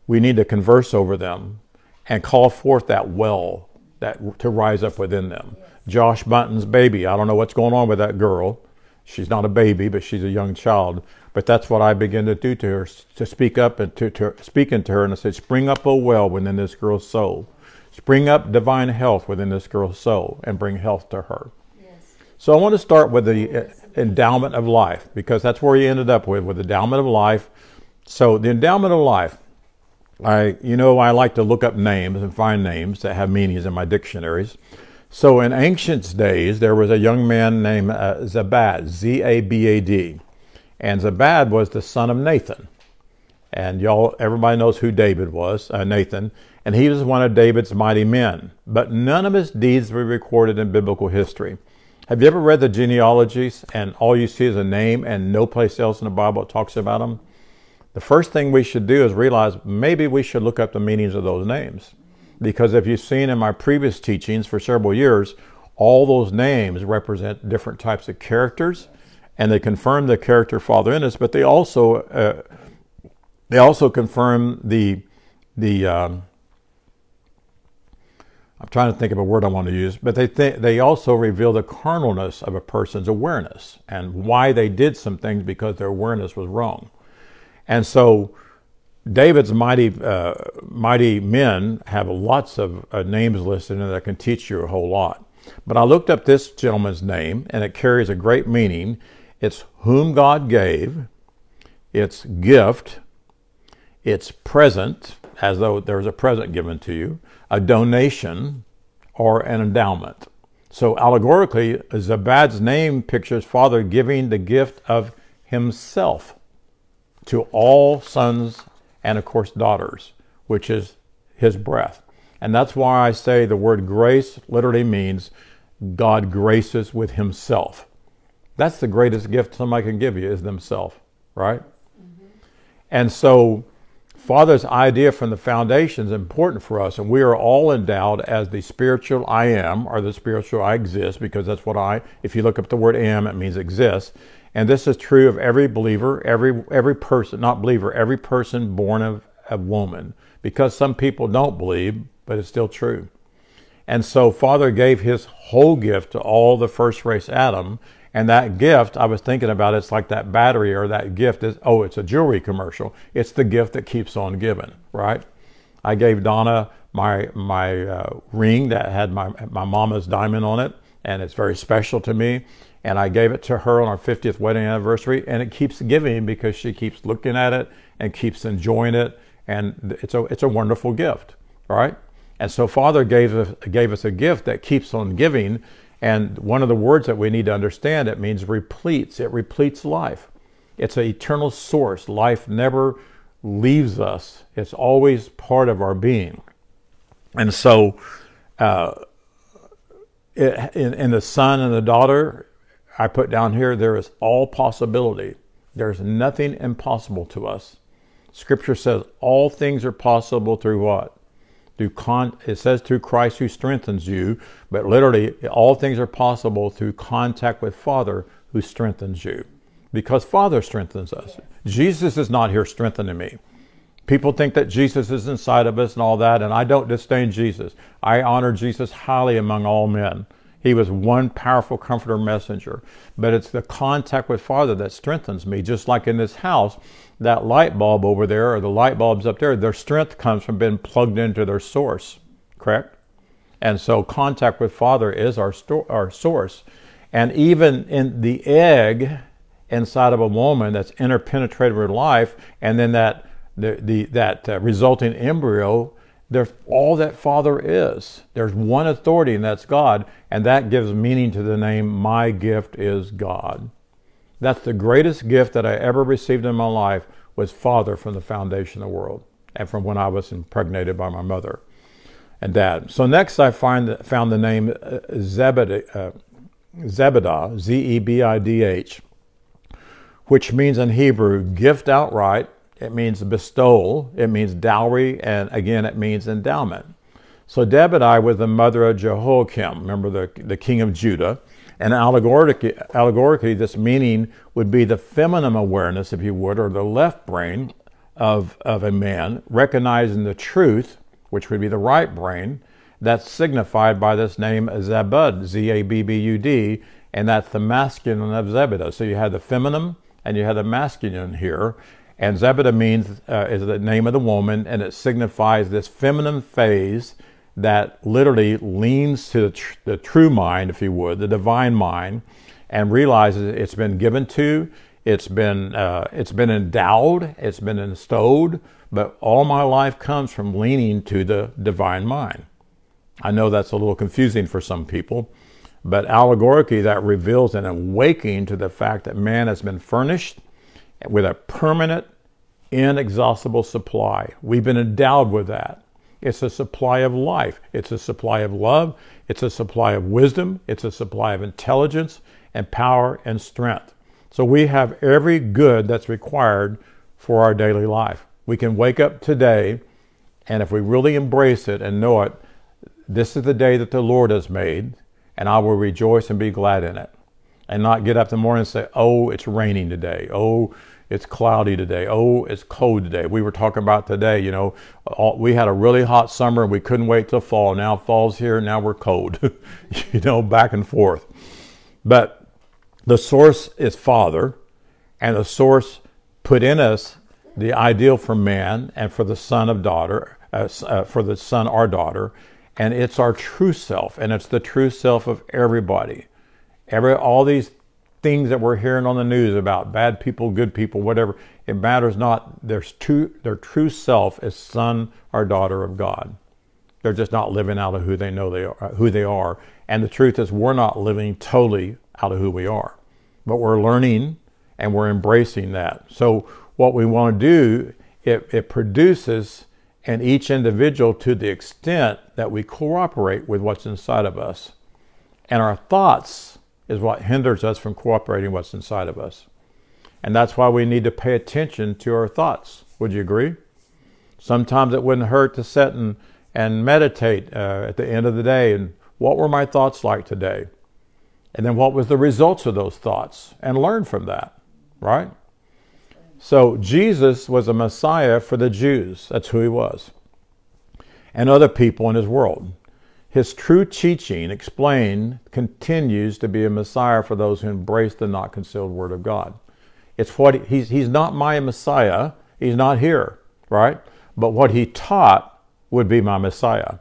[0.07, 1.61] we need to converse over them
[2.07, 3.69] and call forth that well
[3.99, 5.55] that to rise up within them.
[5.87, 7.05] Josh Bunton's baby.
[7.05, 8.59] I don't know what's going on with that girl.
[9.05, 11.03] She's not a baby, but she's a young child.
[11.33, 14.35] But that's what I begin to do to her, to speak up and to, to
[14.41, 15.03] speak into her.
[15.03, 17.49] And I said, Spring up, O well, within this girl's soul.
[17.91, 21.51] Spring up divine health within this girl's soul and bring health to her.
[21.79, 22.15] Yes.
[22.37, 26.09] So I want to start with the endowment of life because that's where you ended
[26.09, 27.49] up with, with the endowment of life.
[28.05, 29.37] So the endowment of life,
[30.23, 33.65] I, you know, I like to look up names and find names that have meanings
[33.65, 34.57] in my dictionaries.
[35.09, 39.67] So in ancient days, there was a young man named uh, Zabad, Z A B
[39.67, 40.19] A D.
[40.83, 42.67] And Zabad was the son of Nathan.
[43.53, 46.29] And y'all, everybody knows who David was, uh, Nathan.
[46.65, 48.51] And he was one of David's mighty men.
[48.67, 51.57] But none of his deeds were recorded in biblical history.
[52.09, 55.45] Have you ever read the genealogies and all you see is a name and no
[55.45, 57.21] place else in the Bible talks about them?
[57.93, 61.15] The first thing we should do is realize maybe we should look up the meanings
[61.15, 61.91] of those names.
[62.41, 65.35] Because if you've seen in my previous teachings for several years,
[65.77, 68.89] all those names represent different types of characters
[69.37, 72.41] and they confirm the character Father in us, but they also uh,
[73.49, 75.01] they also confirm the
[75.57, 76.23] the um,
[78.59, 80.79] I'm trying to think of a word I want to use, but they th- they
[80.79, 85.77] also reveal the carnalness of a person's awareness and why they did some things because
[85.77, 86.89] their awareness was wrong,
[87.67, 88.35] and so.
[89.11, 94.49] David's mighty, uh, mighty men have lots of uh, names listed and that can teach
[94.49, 95.25] you a whole lot.
[95.65, 98.97] But I looked up this gentleman's name, and it carries a great meaning.
[99.43, 101.07] It's whom God gave,
[101.91, 103.01] it's gift,
[104.05, 107.19] it's present, as though there's a present given to you,
[107.51, 108.63] a donation,
[109.15, 110.29] or an endowment.
[110.69, 115.11] So allegorically, Zabad's name pictures Father giving the gift of
[115.43, 116.39] himself
[117.25, 118.61] to all sons
[119.03, 120.13] and, of course, daughters,
[120.47, 120.95] which is
[121.35, 122.01] his breath.
[122.39, 125.31] And that's why I say the word grace literally means
[125.97, 127.87] God graces with himself.
[128.57, 130.95] That's the greatest gift somebody can give you is themselves,
[131.35, 131.61] right?
[131.61, 132.25] Mm-hmm.
[132.91, 133.65] And so
[134.15, 138.49] Father's idea from the foundation is important for us, and we are all endowed as
[138.49, 142.41] the spiritual I am, or the spiritual I exist, because that's what I, if you
[142.41, 144.13] look up the word am, it means exist.
[144.55, 149.01] And this is true of every believer, every, every person, not believer, every person born
[149.01, 153.09] of a woman, because some people don't believe, but it's still true.
[153.87, 157.79] And so Father gave his whole gift to all the first race Adam,
[158.13, 161.57] and that gift, I was thinking about it's like that battery or that gift is,
[161.63, 162.93] oh, it's a jewelry commercial.
[163.13, 165.23] It's the gift that keeps on giving, right?
[165.83, 170.75] I gave Donna my, my uh, ring that had my, my mama's diamond on it,
[171.03, 172.45] and it's very special to me.
[172.83, 176.25] And I gave it to her on our 50th wedding anniversary, and it keeps giving
[176.25, 179.17] because she keeps looking at it and keeps enjoying it.
[179.47, 181.33] And it's a, it's a wonderful gift,
[181.67, 181.95] right?
[182.39, 185.63] And so Father gave us, gave us a gift that keeps on giving
[186.03, 189.21] and one of the words that we need to understand, it means repletes.
[189.21, 190.29] It repletes life.
[190.77, 192.09] It's an eternal source.
[192.09, 192.99] Life never
[193.41, 194.43] leaves us.
[194.53, 196.41] It's always part of our being.
[197.37, 197.97] And so,
[198.59, 198.95] uh,
[200.35, 202.47] in, in the son and the daughter,
[202.99, 205.35] I put down here, there is all possibility.
[205.73, 207.77] There's nothing impossible to us.
[208.33, 211.15] Scripture says all things are possible through what?
[211.83, 214.39] Through con- it says through Christ who strengthens you,
[214.71, 219.43] but literally all things are possible through contact with Father who strengthens you.
[219.91, 221.37] Because Father strengthens us.
[221.65, 223.37] Jesus is not here strengthening me.
[224.05, 227.31] People think that Jesus is inside of us and all that, and I don't disdain
[227.31, 227.73] Jesus.
[228.01, 230.25] I honor Jesus highly among all men.
[230.61, 232.81] He was one powerful comforter messenger.
[233.17, 236.77] But it's the contact with Father that strengthens me, just like in this house
[237.23, 240.57] that light bulb over there or the light bulbs up there, their strength comes from
[240.57, 242.19] being plugged into their source,
[242.59, 242.95] correct?
[243.61, 246.63] And so contact with Father is our, sto- our source.
[247.11, 249.19] And even in the egg
[249.69, 254.59] inside of a woman that's interpenetrated with life, and then that, the, the, that uh,
[254.59, 255.93] resulting embryo,
[256.29, 258.23] there's all that Father is.
[258.33, 260.05] There's one authority, and that's God.
[260.29, 263.69] And that gives meaning to the name, My gift is God.
[264.43, 268.21] That's the greatest gift that I ever received in my life was Father from the
[268.21, 269.23] foundation of the world
[269.55, 271.59] and from when I was impregnated by my mother
[272.41, 272.91] and dad.
[272.91, 276.11] So next I find, found the name uh, Zebedee, uh,
[276.79, 279.01] Zebidah, Z-E-B-I-D-H,
[280.25, 282.49] which means in Hebrew gift outright.
[282.79, 284.11] It means bestowal.
[284.15, 285.21] It means dowry.
[285.21, 286.85] And again, it means endowment.
[287.47, 291.39] So Debedai was the mother of Jehoiakim, remember the, the king of Judah.
[291.83, 296.81] And allegorically, allegorically, this meaning would be the feminine awareness, if you would, or the
[296.81, 297.73] left brain
[298.15, 300.95] of, of a man, recognizing the truth,
[301.29, 302.61] which would be the right brain,
[303.01, 306.81] that's signified by this name Zabud, Z A B B U D,
[307.13, 308.93] and that's the masculine of Zebedee.
[308.93, 311.75] So you have the feminine and you have the masculine here.
[312.17, 316.41] And Zebedee means uh, is the name of the woman, and it signifies this feminine
[316.41, 317.15] phase
[317.55, 322.21] that literally leans to the, tr- the, true mind, if you would, the divine mind,
[322.69, 324.69] and realizes it's been given to,
[325.05, 328.59] it's been uh, it's been endowed, it's been bestowed,
[328.91, 332.45] but all my life comes from leaning to the divine mind.
[333.21, 335.31] I know that's a little confusing for some people,
[335.83, 340.39] but allegorically that reveals an awakening to the fact that man has been furnished
[341.09, 342.07] with a permanent,
[342.71, 344.33] inexhaustible supply.
[344.41, 345.82] We've been endowed with that.
[346.23, 347.59] It's a supply of life.
[347.73, 348.97] It's a supply of love.
[349.27, 350.61] It's a supply of wisdom.
[350.67, 352.21] It's a supply of intelligence
[352.53, 353.93] and power and strength.
[354.31, 356.77] So we have every good that's required
[357.17, 358.25] for our daily life.
[358.45, 359.81] We can wake up today,
[360.47, 362.33] and if we really embrace it and know it,
[363.07, 364.95] this is the day that the Lord has made,
[365.37, 367.09] and I will rejoice and be glad in it.
[367.69, 370.29] And not get up in the morning and say, oh, it's raining today.
[370.33, 370.73] Oh,
[371.13, 372.07] it's cloudy today.
[372.09, 373.27] Oh, it's cold today.
[373.27, 374.73] We were talking about today, you know,
[375.05, 377.75] all, we had a really hot summer and we couldn't wait till fall.
[377.75, 379.37] Now fall's here, now we're cold,
[380.11, 381.27] you know, back and forth.
[382.03, 382.47] But
[383.05, 384.55] the source is Father,
[385.21, 385.99] and the source
[386.41, 387.17] put in us
[387.55, 391.67] the ideal for man and for the son of daughter, uh, uh, for the son
[391.67, 392.33] or daughter,
[392.75, 396.25] and it's our true self, and it's the true self of everybody.
[396.87, 397.69] Every all these
[398.23, 401.35] things that we're hearing on the news about bad people, good people, whatever.
[401.67, 402.65] It matters not.
[402.65, 406.35] Their true, their true self is son or daughter of God.
[407.01, 409.59] They're just not living out of who they know they are, who they are.
[409.87, 412.97] And the truth is, we're not living totally out of who we are,
[413.45, 414.37] but we're learning
[414.77, 416.05] and we're embracing that.
[416.09, 419.65] So what we want to do, it, it produces
[420.05, 424.71] in each individual to the extent that we cooperate with what's inside of us.
[425.49, 426.52] And our thoughts
[426.87, 429.47] is what hinders us from cooperating what's inside of us.
[430.21, 432.85] And that's why we need to pay attention to our thoughts.
[432.99, 433.55] Would you agree?
[434.39, 436.15] Sometimes it wouldn't hurt to sit and,
[436.53, 440.25] and meditate uh, at the end of the day and what were my thoughts like
[440.25, 440.67] today?
[441.55, 443.53] And then what was the results of those thoughts?
[443.61, 444.59] And learn from that,
[444.99, 445.31] right?
[446.39, 449.27] So Jesus was a Messiah for the Jews.
[449.29, 450.11] That's who he was.
[451.33, 452.73] And other people in his world.
[453.33, 458.51] His true teaching, explained, continues to be a Messiah for those who embrace the not
[458.51, 459.55] concealed Word of God.
[460.19, 462.33] It's what he, he's, he's not my Messiah.
[462.59, 463.39] He's not here,
[463.71, 463.99] right?
[464.37, 466.99] But what he taught would be my Messiah.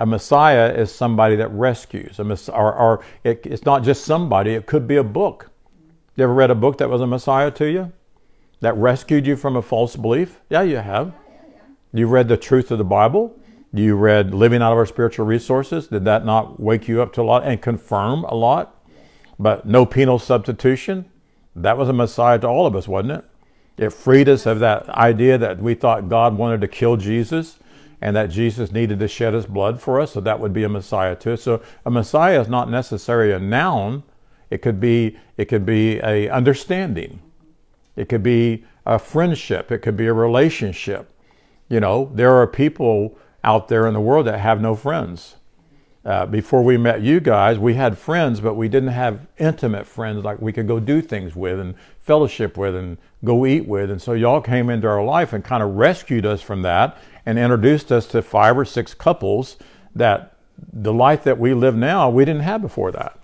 [0.00, 2.18] A Messiah is somebody that rescues.
[2.18, 5.50] A mess, or, or it, it's not just somebody, it could be a book.
[6.16, 7.92] You ever read a book that was a Messiah to you?
[8.60, 10.40] That rescued you from a false belief?
[10.48, 11.12] Yeah, you have.
[11.92, 13.38] You read the truth of the Bible?
[13.74, 15.86] You read Living Out of Our Spiritual Resources.
[15.86, 18.84] Did that not wake you up to a lot and confirm a lot?
[19.38, 21.06] But no penal substitution.
[21.56, 23.24] That was a Messiah to all of us, wasn't it?
[23.78, 27.58] It freed us of that idea that we thought God wanted to kill Jesus
[28.02, 30.68] and that Jesus needed to shed his blood for us, so that would be a
[30.68, 31.42] Messiah to us.
[31.42, 34.02] So a Messiah is not necessarily a noun.
[34.50, 37.20] It could be it could be a understanding.
[37.96, 39.72] It could be a friendship.
[39.72, 41.08] It could be a relationship.
[41.70, 45.36] You know, there are people out there in the world that have no friends.
[46.04, 50.24] Uh, before we met you guys, we had friends, but we didn't have intimate friends
[50.24, 53.88] like we could go do things with and fellowship with and go eat with.
[53.88, 57.38] And so y'all came into our life and kind of rescued us from that and
[57.38, 59.56] introduced us to five or six couples
[59.94, 60.36] that
[60.72, 63.18] the life that we live now, we didn't have before that.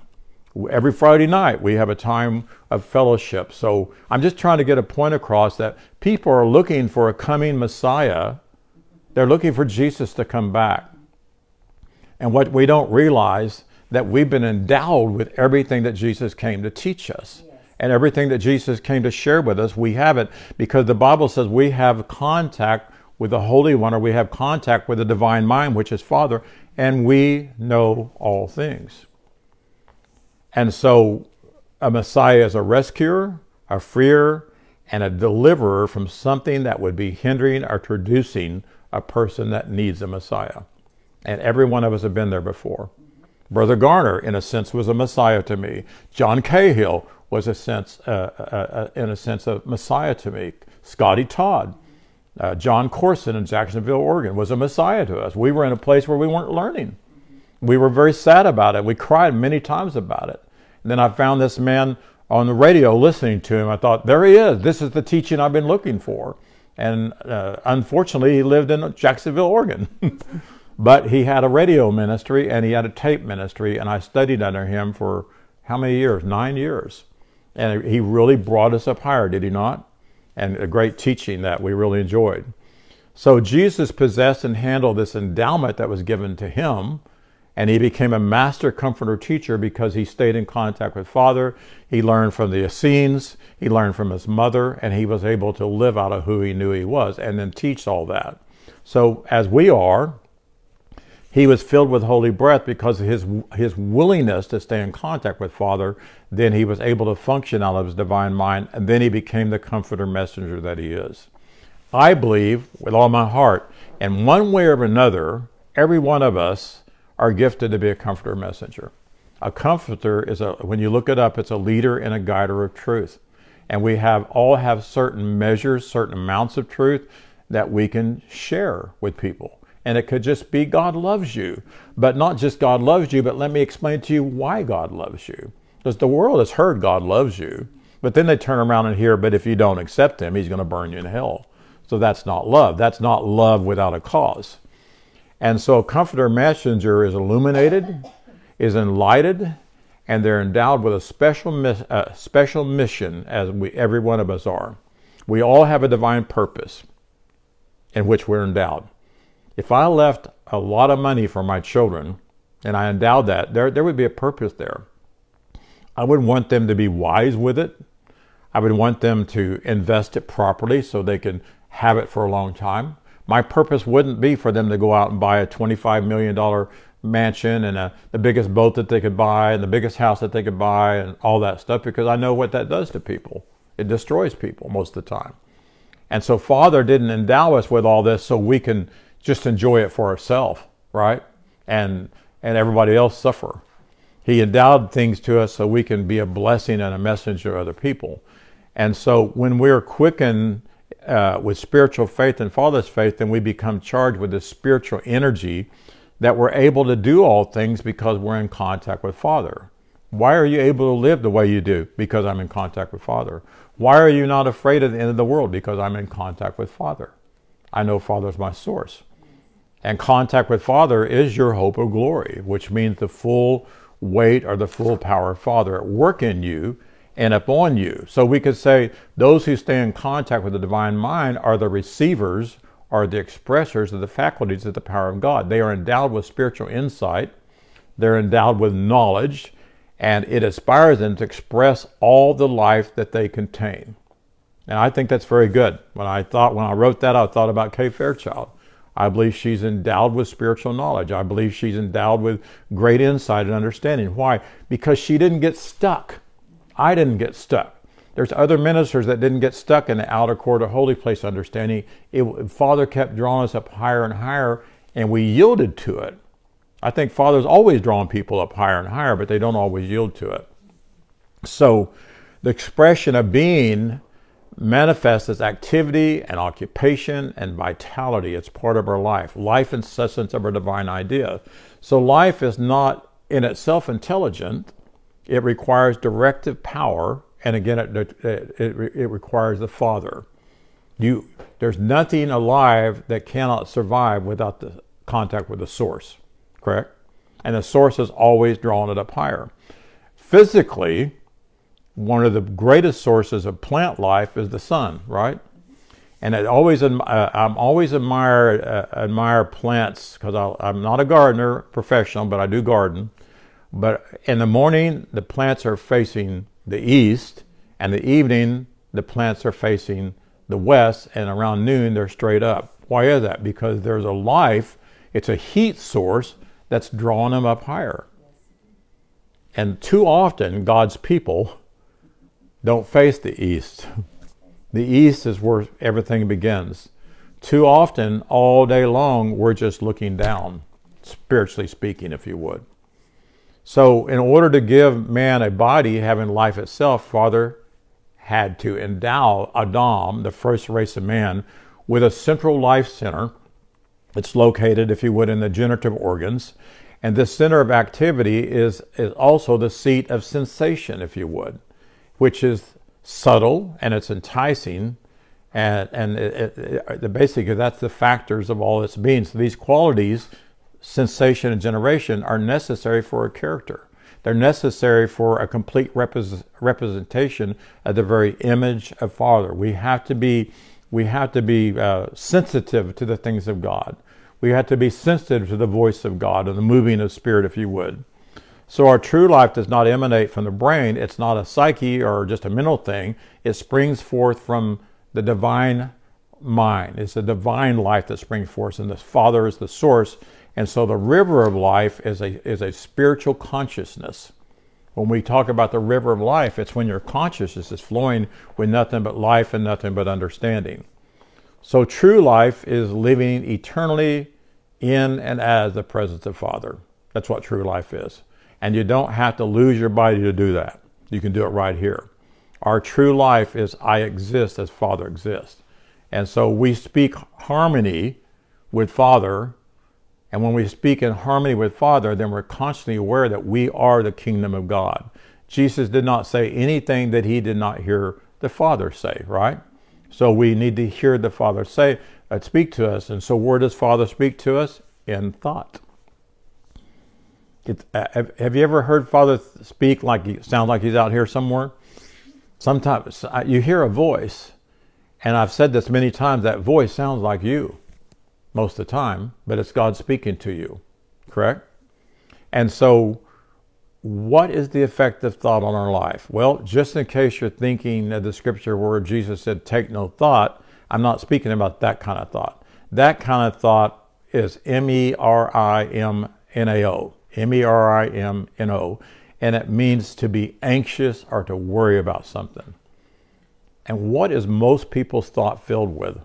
[0.70, 3.52] Every Friday night, we have a time of fellowship.
[3.52, 7.14] So I'm just trying to get a point across that people are looking for a
[7.14, 8.36] coming Messiah.
[9.18, 10.92] They're looking for Jesus to come back.
[12.20, 16.70] And what we don't realize that we've been endowed with everything that Jesus came to
[16.70, 17.42] teach us.
[17.44, 17.58] Yes.
[17.80, 21.28] And everything that Jesus came to share with us, we have it because the Bible
[21.28, 25.44] says we have contact with the Holy One or we have contact with the divine
[25.44, 26.40] mind, which is Father,
[26.76, 29.06] and we know all things.
[30.52, 31.26] And so
[31.80, 34.52] a Messiah is a rescuer, a freer,
[34.92, 40.02] and a deliverer from something that would be hindering or traducing a person that needs
[40.02, 40.62] a Messiah.
[41.24, 42.90] And every one of us have been there before.
[43.50, 45.84] Brother Garner, in a sense, was a Messiah to me.
[46.10, 50.52] John Cahill was a sense, uh, uh, uh, in a sense, a Messiah to me.
[50.82, 51.74] Scotty Todd,
[52.38, 55.34] uh, Jon Courson in Jacksonville, Oregon, was a Messiah to us.
[55.34, 56.96] We were in a place where we weren't learning.
[57.60, 58.84] We were very sad about it.
[58.84, 60.42] We cried many times about it.
[60.82, 61.96] And then I found this man
[62.30, 63.68] on the radio listening to him.
[63.68, 64.60] I thought, there he is.
[64.62, 66.36] This is the teaching I've been looking for.
[66.78, 69.88] And uh, unfortunately, he lived in Jacksonville, Oregon.
[70.78, 74.40] But he had a radio ministry and he had a tape ministry, and I studied
[74.40, 75.26] under him for
[75.64, 76.22] how many years?
[76.22, 77.04] Nine years.
[77.54, 79.90] And he really brought us up higher, did he not?
[80.36, 82.52] And a great teaching that we really enjoyed.
[83.12, 87.00] So Jesus possessed and handled this endowment that was given to him,
[87.58, 91.56] and he became a master comforter teacher because he stayed in contact with Father.
[91.90, 95.66] He learned from the Essenes, he learned from his mother, and he was able to
[95.66, 98.38] live out of who he knew he was and then teach all that.
[98.84, 100.14] So, as we are,
[101.32, 105.40] he was filled with holy breath because of his, his willingness to stay in contact
[105.40, 105.96] with Father.
[106.30, 109.50] Then he was able to function out of his divine mind, and then he became
[109.50, 111.26] the comforter messenger that he is.
[111.92, 113.68] I believe with all my heart,
[114.00, 116.84] in one way or another, every one of us
[117.18, 118.92] are gifted to be a comforter messenger.
[119.40, 122.64] A comforter is a, when you look it up, it's a leader and a guider
[122.64, 123.18] of truth.
[123.68, 127.08] And we have all have certain measures, certain amounts of truth
[127.50, 129.58] that we can share with people.
[129.84, 131.62] And it could just be God loves you.
[131.96, 135.28] But not just God loves you, but let me explain to you why God loves
[135.28, 135.52] you.
[135.78, 137.68] Because the world has heard God loves you,
[138.00, 140.58] but then they turn around and hear, but if you don't accept Him, He's going
[140.58, 141.46] to burn you in hell.
[141.88, 142.76] So that's not love.
[142.76, 144.58] That's not love without a cause.
[145.40, 148.04] And so comforter messenger is illuminated,
[148.58, 149.56] is enlightened,
[150.06, 154.46] and they're endowed with a special, uh, special mission, as we, every one of us
[154.46, 154.76] are.
[155.26, 156.82] We all have a divine purpose
[157.94, 158.88] in which we're endowed.
[159.56, 162.18] If I left a lot of money for my children
[162.64, 164.84] and I endowed that, there, there would be a purpose there.
[165.96, 167.76] I would want them to be wise with it.
[168.54, 172.30] I would want them to invest it properly so they can have it for a
[172.30, 172.96] long time.
[173.28, 176.66] My purpose wouldn't be for them to go out and buy a $25 million
[177.02, 180.32] mansion and a, the biggest boat that they could buy and the biggest house that
[180.32, 183.44] they could buy and all that stuff because I know what that does to people.
[183.76, 185.34] It destroys people most of the time.
[186.10, 189.92] And so Father didn't endow us with all this so we can just enjoy it
[189.92, 190.62] for ourselves,
[190.92, 191.22] right?
[191.66, 192.08] And
[192.42, 193.60] and everybody else suffer.
[194.22, 197.58] He endowed things to us so we can be a blessing and a messenger to
[197.58, 198.22] other people.
[198.74, 200.62] And so when we're quickened
[201.06, 205.70] uh, with spiritual faith and Father's faith, then we become charged with this spiritual energy
[206.20, 209.70] that we're able to do all things because we're in contact with Father.
[210.10, 211.86] Why are you able to live the way you do?
[211.96, 213.42] Because I'm in contact with Father.
[213.76, 215.50] Why are you not afraid of the end of the world?
[215.52, 217.12] Because I'm in contact with Father.
[217.72, 219.02] I know Father's my source.
[219.84, 223.68] And contact with Father is your hope of glory, which means the full
[224.00, 226.78] weight or the full power of Father at work in you
[227.18, 228.06] and upon you.
[228.08, 231.68] So we could say those who stay in contact with the divine mind are the
[231.68, 232.58] receivers,
[232.92, 235.50] are the expressors of the faculties of the power of God.
[235.50, 237.32] They are endowed with spiritual insight,
[237.98, 239.52] they're endowed with knowledge,
[239.98, 243.96] and it inspires them to express all the life that they contain.
[244.68, 245.80] And I think that's very good.
[245.94, 248.50] When I thought when I wrote that, I thought about Kay Fairchild.
[248.96, 251.10] I believe she's endowed with spiritual knowledge.
[251.10, 254.14] I believe she's endowed with great insight and understanding.
[254.14, 254.40] Why?
[254.68, 256.20] Because she didn't get stuck.
[256.78, 257.74] I didn't get stuck.
[258.14, 261.84] There's other ministers that didn't get stuck in the outer court or holy place understanding.
[262.12, 264.62] It, Father kept drawing us up higher and higher,
[264.94, 266.18] and we yielded to it.
[266.82, 270.14] I think Father's always drawing people up higher and higher, but they don't always yield
[270.16, 270.48] to it.
[271.44, 271.92] So
[272.42, 274.00] the expression of being
[274.60, 278.34] manifests as activity and occupation and vitality.
[278.34, 281.40] It's part of our life, life and sustenance of our divine idea.
[281.80, 284.72] So life is not in itself intelligent.
[285.28, 290.24] It requires directive power, and again, it, it, it, it requires the Father.
[290.98, 291.26] You,
[291.58, 296.16] there's nothing alive that cannot survive without the contact with the source,
[296.60, 296.90] correct?
[297.44, 299.50] And the source is always drawing it up higher.
[300.16, 301.16] Physically,
[301.94, 305.38] one of the greatest sources of plant life is the sun, right?
[306.20, 308.60] And I always, uh, I'm always admire
[308.92, 313.10] uh, admire plants because I'm not a gardener professional, but I do garden.
[313.72, 317.44] But in the morning, the plants are facing the east,
[317.78, 320.14] and the evening, the plants are facing
[320.48, 322.74] the west, and around noon, they're straight up.
[322.88, 323.44] Why is that?
[323.44, 324.78] Because there's a life,
[325.12, 326.36] it's a heat source
[326.68, 328.06] that's drawing them up higher.
[329.54, 331.58] And too often, God's people
[332.64, 333.86] don't face the east.
[334.70, 336.90] The east is where everything begins.
[337.40, 340.60] Too often, all day long, we're just looking down,
[341.02, 342.66] spiritually speaking, if you would.
[343.68, 347.58] So, in order to give man a body having life itself, Father
[348.16, 351.44] had to endow Adam, the first race of man,
[351.86, 353.32] with a central life center.
[354.16, 356.54] It's located, if you would, in the generative organs.
[357.02, 361.58] And this center of activity is, is also the seat of sensation, if you would
[362.18, 364.96] which is subtle and it's enticing.
[365.54, 369.24] And, and it, it, it, basically, that's the factors of all its being.
[369.24, 370.28] So these qualities,
[370.88, 373.86] sensation and generation, are necessary for a character.
[374.22, 379.52] They're necessary for a complete repres- representation of the very image of Father.
[379.52, 380.50] We have to be,
[380.90, 383.96] we have to be uh, sensitive to the things of God.
[384.40, 387.44] We have to be sensitive to the voice of God and the moving of Spirit,
[387.44, 388.04] if you would.
[388.66, 390.96] So our true life does not emanate from the brain.
[390.96, 393.14] It's not a psyche or just a mental thing.
[393.44, 394.80] It springs forth from
[395.12, 395.92] the divine
[396.40, 396.98] mind.
[396.98, 400.16] It's a divine life that springs forth, and the Father is the source.
[400.58, 404.32] And so the river of life is a, is a spiritual consciousness.
[404.94, 408.68] When we talk about the river of life, it's when your consciousness is flowing with
[408.68, 410.82] nothing but life and nothing but understanding.
[411.62, 414.32] So true life is living eternally
[414.80, 416.78] in and as the presence of Father.
[417.12, 418.22] That's what true life is.
[418.60, 420.80] And you don't have to lose your body to do that.
[421.08, 422.10] You can do it right here.
[422.62, 425.62] Our true life is I exist as Father exists.
[426.10, 428.16] And so we speak harmony
[428.72, 429.54] with Father.
[430.30, 434.02] And when we speak in harmony with Father, then we're constantly aware that we are
[434.02, 435.10] the kingdom of God.
[435.46, 439.58] Jesus did not say anything that he did not hear the Father say, right?
[440.10, 441.98] So we need to hear the Father say,
[442.30, 443.08] uh, speak to us.
[443.08, 444.82] And so where does Father speak to us?
[445.06, 445.80] In thought.
[447.94, 448.06] Uh,
[448.38, 451.72] have, you ever heard Father speak like he sounds like he's out here somewhere?
[452.58, 454.52] Sometimes you hear a voice,
[455.22, 456.42] and I've said this many times.
[456.42, 457.78] That voice sounds like you,
[458.54, 460.80] most of the time, but it's God speaking to you,
[461.30, 461.66] correct?
[462.52, 463.20] And so
[464.02, 466.28] what is the effect of thought on our life?
[466.30, 470.62] Well, just in case you're thinking of the scripture where Jesus said, take no thought,
[470.90, 472.64] I'm not speaking about that kind of thought.
[472.90, 477.14] That kind of thought is M E R I M N A O.
[477.36, 478.98] M E R I M N O.
[479.40, 482.74] And it means to be anxious or to worry about something.
[483.86, 486.18] And what is most people's thought filled with?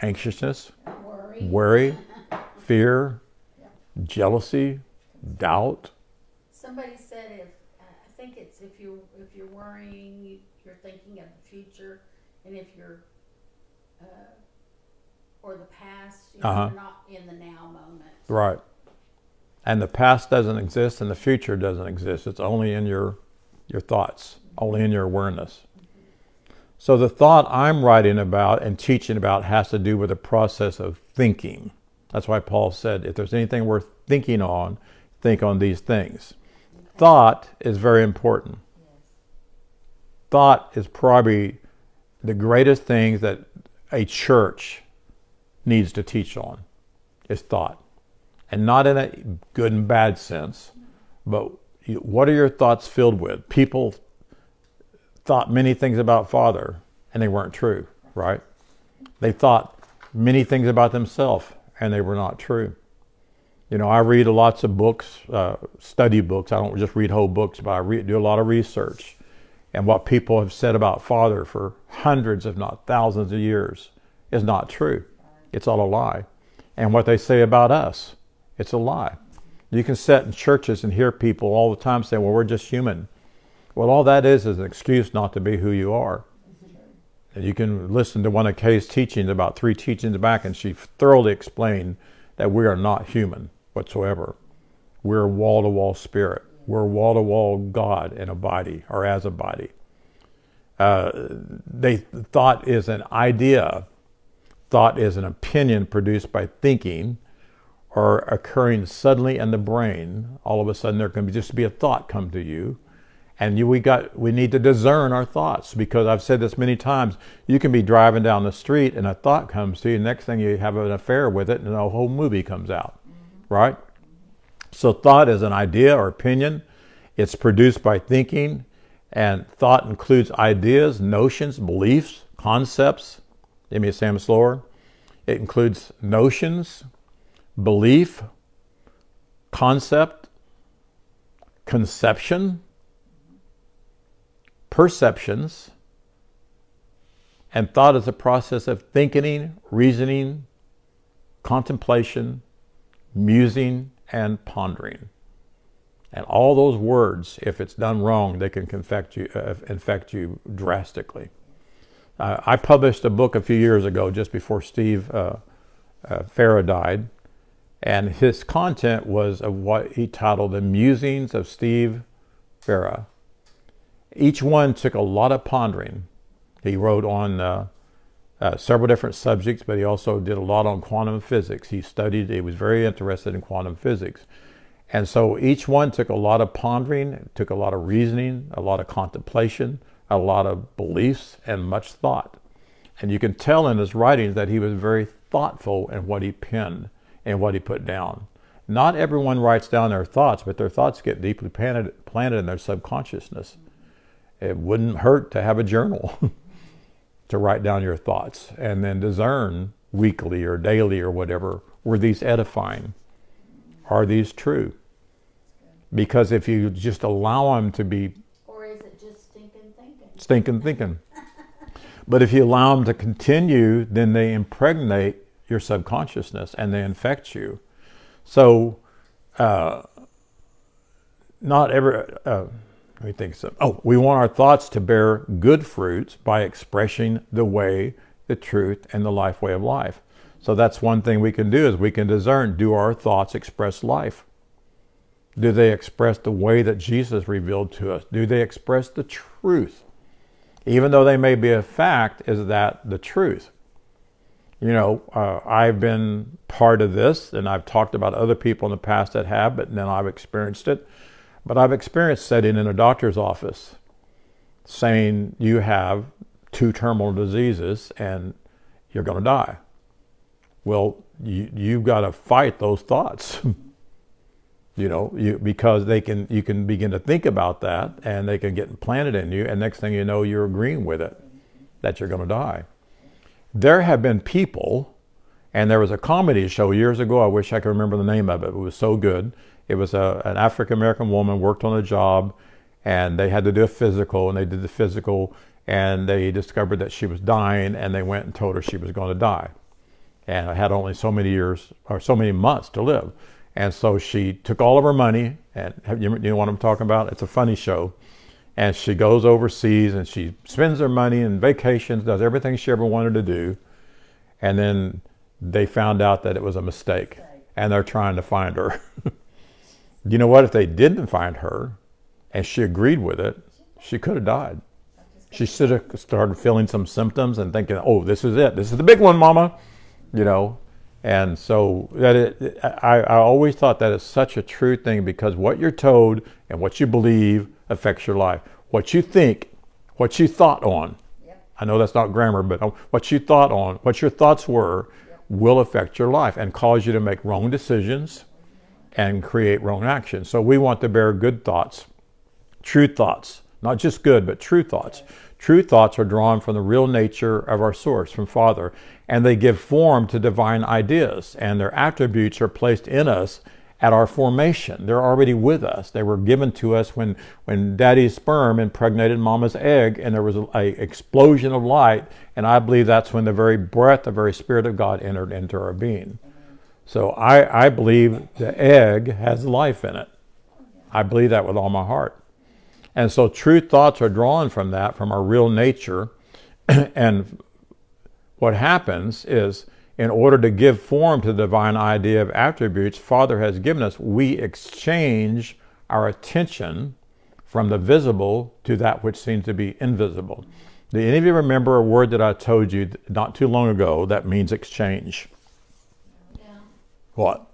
[0.00, 0.72] Anxiousness,
[1.50, 1.96] Worry.
[2.58, 3.20] fear,
[4.04, 4.80] jealousy,
[5.38, 5.90] doubt.
[6.52, 7.48] Somebody said if
[7.80, 12.00] I think it's if you if you're worrying, you- you're thinking of the future,
[12.44, 13.02] and if you're
[14.00, 14.04] uh,
[15.42, 16.70] or the past, you know, Uh-huh.
[16.72, 18.12] you're not in the now moment.
[18.28, 18.58] Right.
[19.66, 22.26] And the past doesn't exist and the future doesn't exist.
[22.28, 23.18] It's only in your
[23.68, 25.66] your thoughts, only in your awareness.
[26.82, 30.80] So the thought I'm writing about and teaching about has to do with the process
[30.80, 31.70] of thinking.
[32.12, 34.78] That's why Paul said, if there's anything worth thinking on,
[35.20, 36.34] think on these things.
[36.96, 38.58] Thought is very important.
[40.32, 41.58] Thought is probably
[42.20, 43.44] the greatest thing that
[43.92, 44.82] a church
[45.64, 46.64] needs to teach on
[47.28, 47.80] is thought
[48.50, 49.12] and not in a
[49.54, 50.72] good and bad sense,
[51.24, 51.48] but
[52.00, 53.48] what are your thoughts filled with?
[53.48, 53.94] People
[55.32, 56.82] thought many things about Father,
[57.14, 58.42] and they weren't true, right?
[59.20, 61.46] They thought many things about themselves,
[61.80, 62.76] and they were not true.
[63.70, 66.52] You know, I read lots of books, uh, study books.
[66.52, 69.16] I don't just read whole books, but I do a lot of research.
[69.72, 73.88] And what people have said about Father for hundreds, if not thousands of years,
[74.30, 75.02] is not true.
[75.50, 76.26] It's all a lie.
[76.76, 78.16] And what they say about us,
[78.58, 79.16] it's a lie.
[79.70, 82.66] You can sit in churches and hear people all the time say, well, we're just
[82.66, 83.08] human.
[83.74, 86.24] Well, all that is is an excuse not to be who you are.
[87.34, 90.74] And you can listen to one of Kay's teachings about three teachings back, and she
[90.74, 91.96] thoroughly explained
[92.36, 94.36] that we are not human whatsoever.
[95.02, 96.42] We're wall to wall spirit.
[96.66, 99.70] We're wall to wall God in a body or as a body.
[100.78, 101.10] Uh,
[101.66, 103.86] they thought is an idea.
[104.70, 107.18] Thought is an opinion produced by thinking
[107.90, 110.38] or occurring suddenly in the brain.
[110.44, 112.78] All of a sudden, there can be just be a thought come to you,
[113.42, 116.76] and you, we got we need to discern our thoughts because I've said this many
[116.76, 117.16] times.
[117.48, 119.98] You can be driving down the street and a thought comes to you.
[119.98, 123.00] Next thing you have an affair with it, and a whole movie comes out,
[123.48, 123.76] right?
[124.70, 126.62] So thought is an idea or opinion.
[127.16, 128.64] It's produced by thinking,
[129.12, 133.22] and thought includes ideas, notions, beliefs, concepts.
[133.72, 134.62] Give me a Sam slower.
[135.26, 136.84] It includes notions,
[137.60, 138.22] belief,
[139.50, 140.28] concept,
[141.66, 142.60] conception,
[144.72, 145.70] perceptions,
[147.52, 150.46] and thought is a process of thinking, reasoning,
[151.42, 152.40] contemplation,
[153.14, 155.10] musing, and pondering.
[156.10, 160.40] And all those words, if it's done wrong, they can infect you, uh, infect you
[160.54, 161.28] drastically.
[162.18, 165.36] Uh, I published a book a few years ago, just before Steve uh,
[166.08, 167.10] uh, Farah died,
[167.82, 172.04] and his content was of what he titled "The Musings of Steve
[172.64, 173.04] Farah."
[174.14, 176.06] Each one took a lot of pondering.
[176.62, 177.66] He wrote on uh,
[178.40, 181.70] uh, several different subjects, but he also did a lot on quantum physics.
[181.70, 184.26] He studied; he was very interested in quantum physics.
[184.92, 188.60] And so each one took a lot of pondering, took a lot of reasoning, a
[188.60, 192.36] lot of contemplation, a lot of beliefs, and much thought.
[193.00, 196.32] And you can tell in his writings that he was very thoughtful in what he
[196.32, 196.90] penned
[197.24, 198.26] and what he put down.
[198.68, 202.58] Not everyone writes down their thoughts, but their thoughts get deeply planted, planted in their
[202.58, 203.56] subconsciousness.
[204.42, 206.18] It wouldn't hurt to have a journal
[207.28, 212.24] to write down your thoughts and then discern weekly or daily or whatever were these
[212.24, 212.94] edifying?
[213.88, 214.72] Are these true?
[215.94, 218.14] Because if you just allow them to be
[218.48, 220.08] Or is it just stinking thinking?
[220.16, 220.98] stinking thinking,
[222.08, 225.18] but if you allow them to continue, then they impregnate
[225.48, 227.60] your subconsciousness and they infect you.
[228.24, 228.78] So,
[229.38, 229.82] uh,
[231.40, 232.04] not every.
[232.24, 232.46] Uh,
[233.02, 233.34] let me think.
[233.34, 237.94] So, oh, we want our thoughts to bear good fruits by expressing the way,
[238.28, 240.00] the truth, and the life way of life.
[240.38, 243.82] So that's one thing we can do is we can discern: do our thoughts express
[243.82, 244.24] life?
[245.36, 248.04] Do they express the way that Jesus revealed to us?
[248.12, 249.82] Do they express the truth?
[250.64, 253.50] Even though they may be a fact, is that the truth?
[254.60, 258.70] You know, uh, I've been part of this, and I've talked about other people in
[258.70, 260.86] the past that have, but then I've experienced it.
[261.44, 263.76] But I've experienced sitting in a doctor's office
[264.64, 266.04] saying you have
[266.52, 268.34] two terminal diseases and
[268.92, 269.56] you're going to die.
[270.64, 273.40] Well, you, you've got to fight those thoughts.
[274.74, 278.38] You know, you because they can you can begin to think about that and they
[278.38, 281.14] can get implanted in you and next thing you know you're agreeing with it
[281.82, 282.64] that you're going to die.
[283.52, 284.96] There have been people
[285.52, 287.22] and there was a comedy show years ago.
[287.22, 288.48] I wish I could remember the name of it.
[288.48, 289.32] It was so good.
[289.68, 292.34] It was a, an African American woman worked on a job
[292.84, 295.34] and they had to do a physical and they did the physical
[295.66, 298.90] and they discovered that she was dying and they went and told her she was
[298.90, 299.50] going to die.
[300.26, 303.12] And had only so many years or so many months to live.
[303.54, 307.12] And so she took all of her money and you know what i'm talking about?
[307.12, 307.92] It's a funny show.
[308.56, 312.84] And she goes overseas and she spends her money and vacations does everything she ever
[312.84, 313.56] wanted to do.
[314.40, 315.00] And then
[315.40, 317.18] they found out that it was a mistake
[317.56, 318.80] and they're trying to find her
[320.04, 321.76] you know what if they didn't find her
[322.32, 323.40] and she agreed with it
[323.80, 324.60] she could have died
[325.32, 328.54] she should have started feeling some symptoms and thinking, "Oh, this is it.
[328.54, 329.58] This is the big one, Mama,"
[330.12, 330.58] you know.
[331.02, 335.34] And so that it, I, I always thought that is such a true thing because
[335.34, 338.42] what you're told and what you believe affects your life.
[338.68, 339.50] What you think,
[339.96, 340.96] what you thought on.
[341.26, 341.48] Yep.
[341.60, 344.90] I know that's not grammar, but uh, what you thought on, what your thoughts were,
[345.08, 345.24] yep.
[345.28, 348.26] will affect your life and cause you to make wrong decisions
[348.96, 350.28] and create wrong actions.
[350.28, 351.86] So we want to bear good thoughts,
[352.62, 355.04] true thoughts not just good, but true thoughts.
[355.38, 358.72] True thoughts are drawn from the real nature of our source, from Father,
[359.08, 363.40] and they give form to divine ideas, and their attributes are placed in us
[363.80, 364.86] at our formation.
[364.86, 365.90] They're already with us.
[365.90, 370.36] They were given to us when, when daddy's sperm impregnated mama's egg, and there was
[370.36, 372.04] an explosion of light,
[372.36, 375.58] and I believe that's when the very breath, the very Spirit of God entered into
[375.58, 376.18] our being.
[376.92, 380.10] So I, I believe the egg has life in it.
[380.92, 382.22] I believe that with all my heart.
[382.94, 386.10] And so true thoughts are drawn from that, from our real nature.
[386.68, 387.42] and
[388.36, 389.64] what happens is,
[389.96, 393.98] in order to give form to the divine idea of attributes Father has given us,
[393.98, 395.56] we exchange
[395.88, 396.94] our attention
[397.46, 400.44] from the visible to that which seems to be invisible.
[400.90, 404.04] Do any of you remember a word that I told you not too long ago
[404.04, 405.30] that means exchange?
[407.16, 407.22] Yeah.
[407.22, 407.50] What?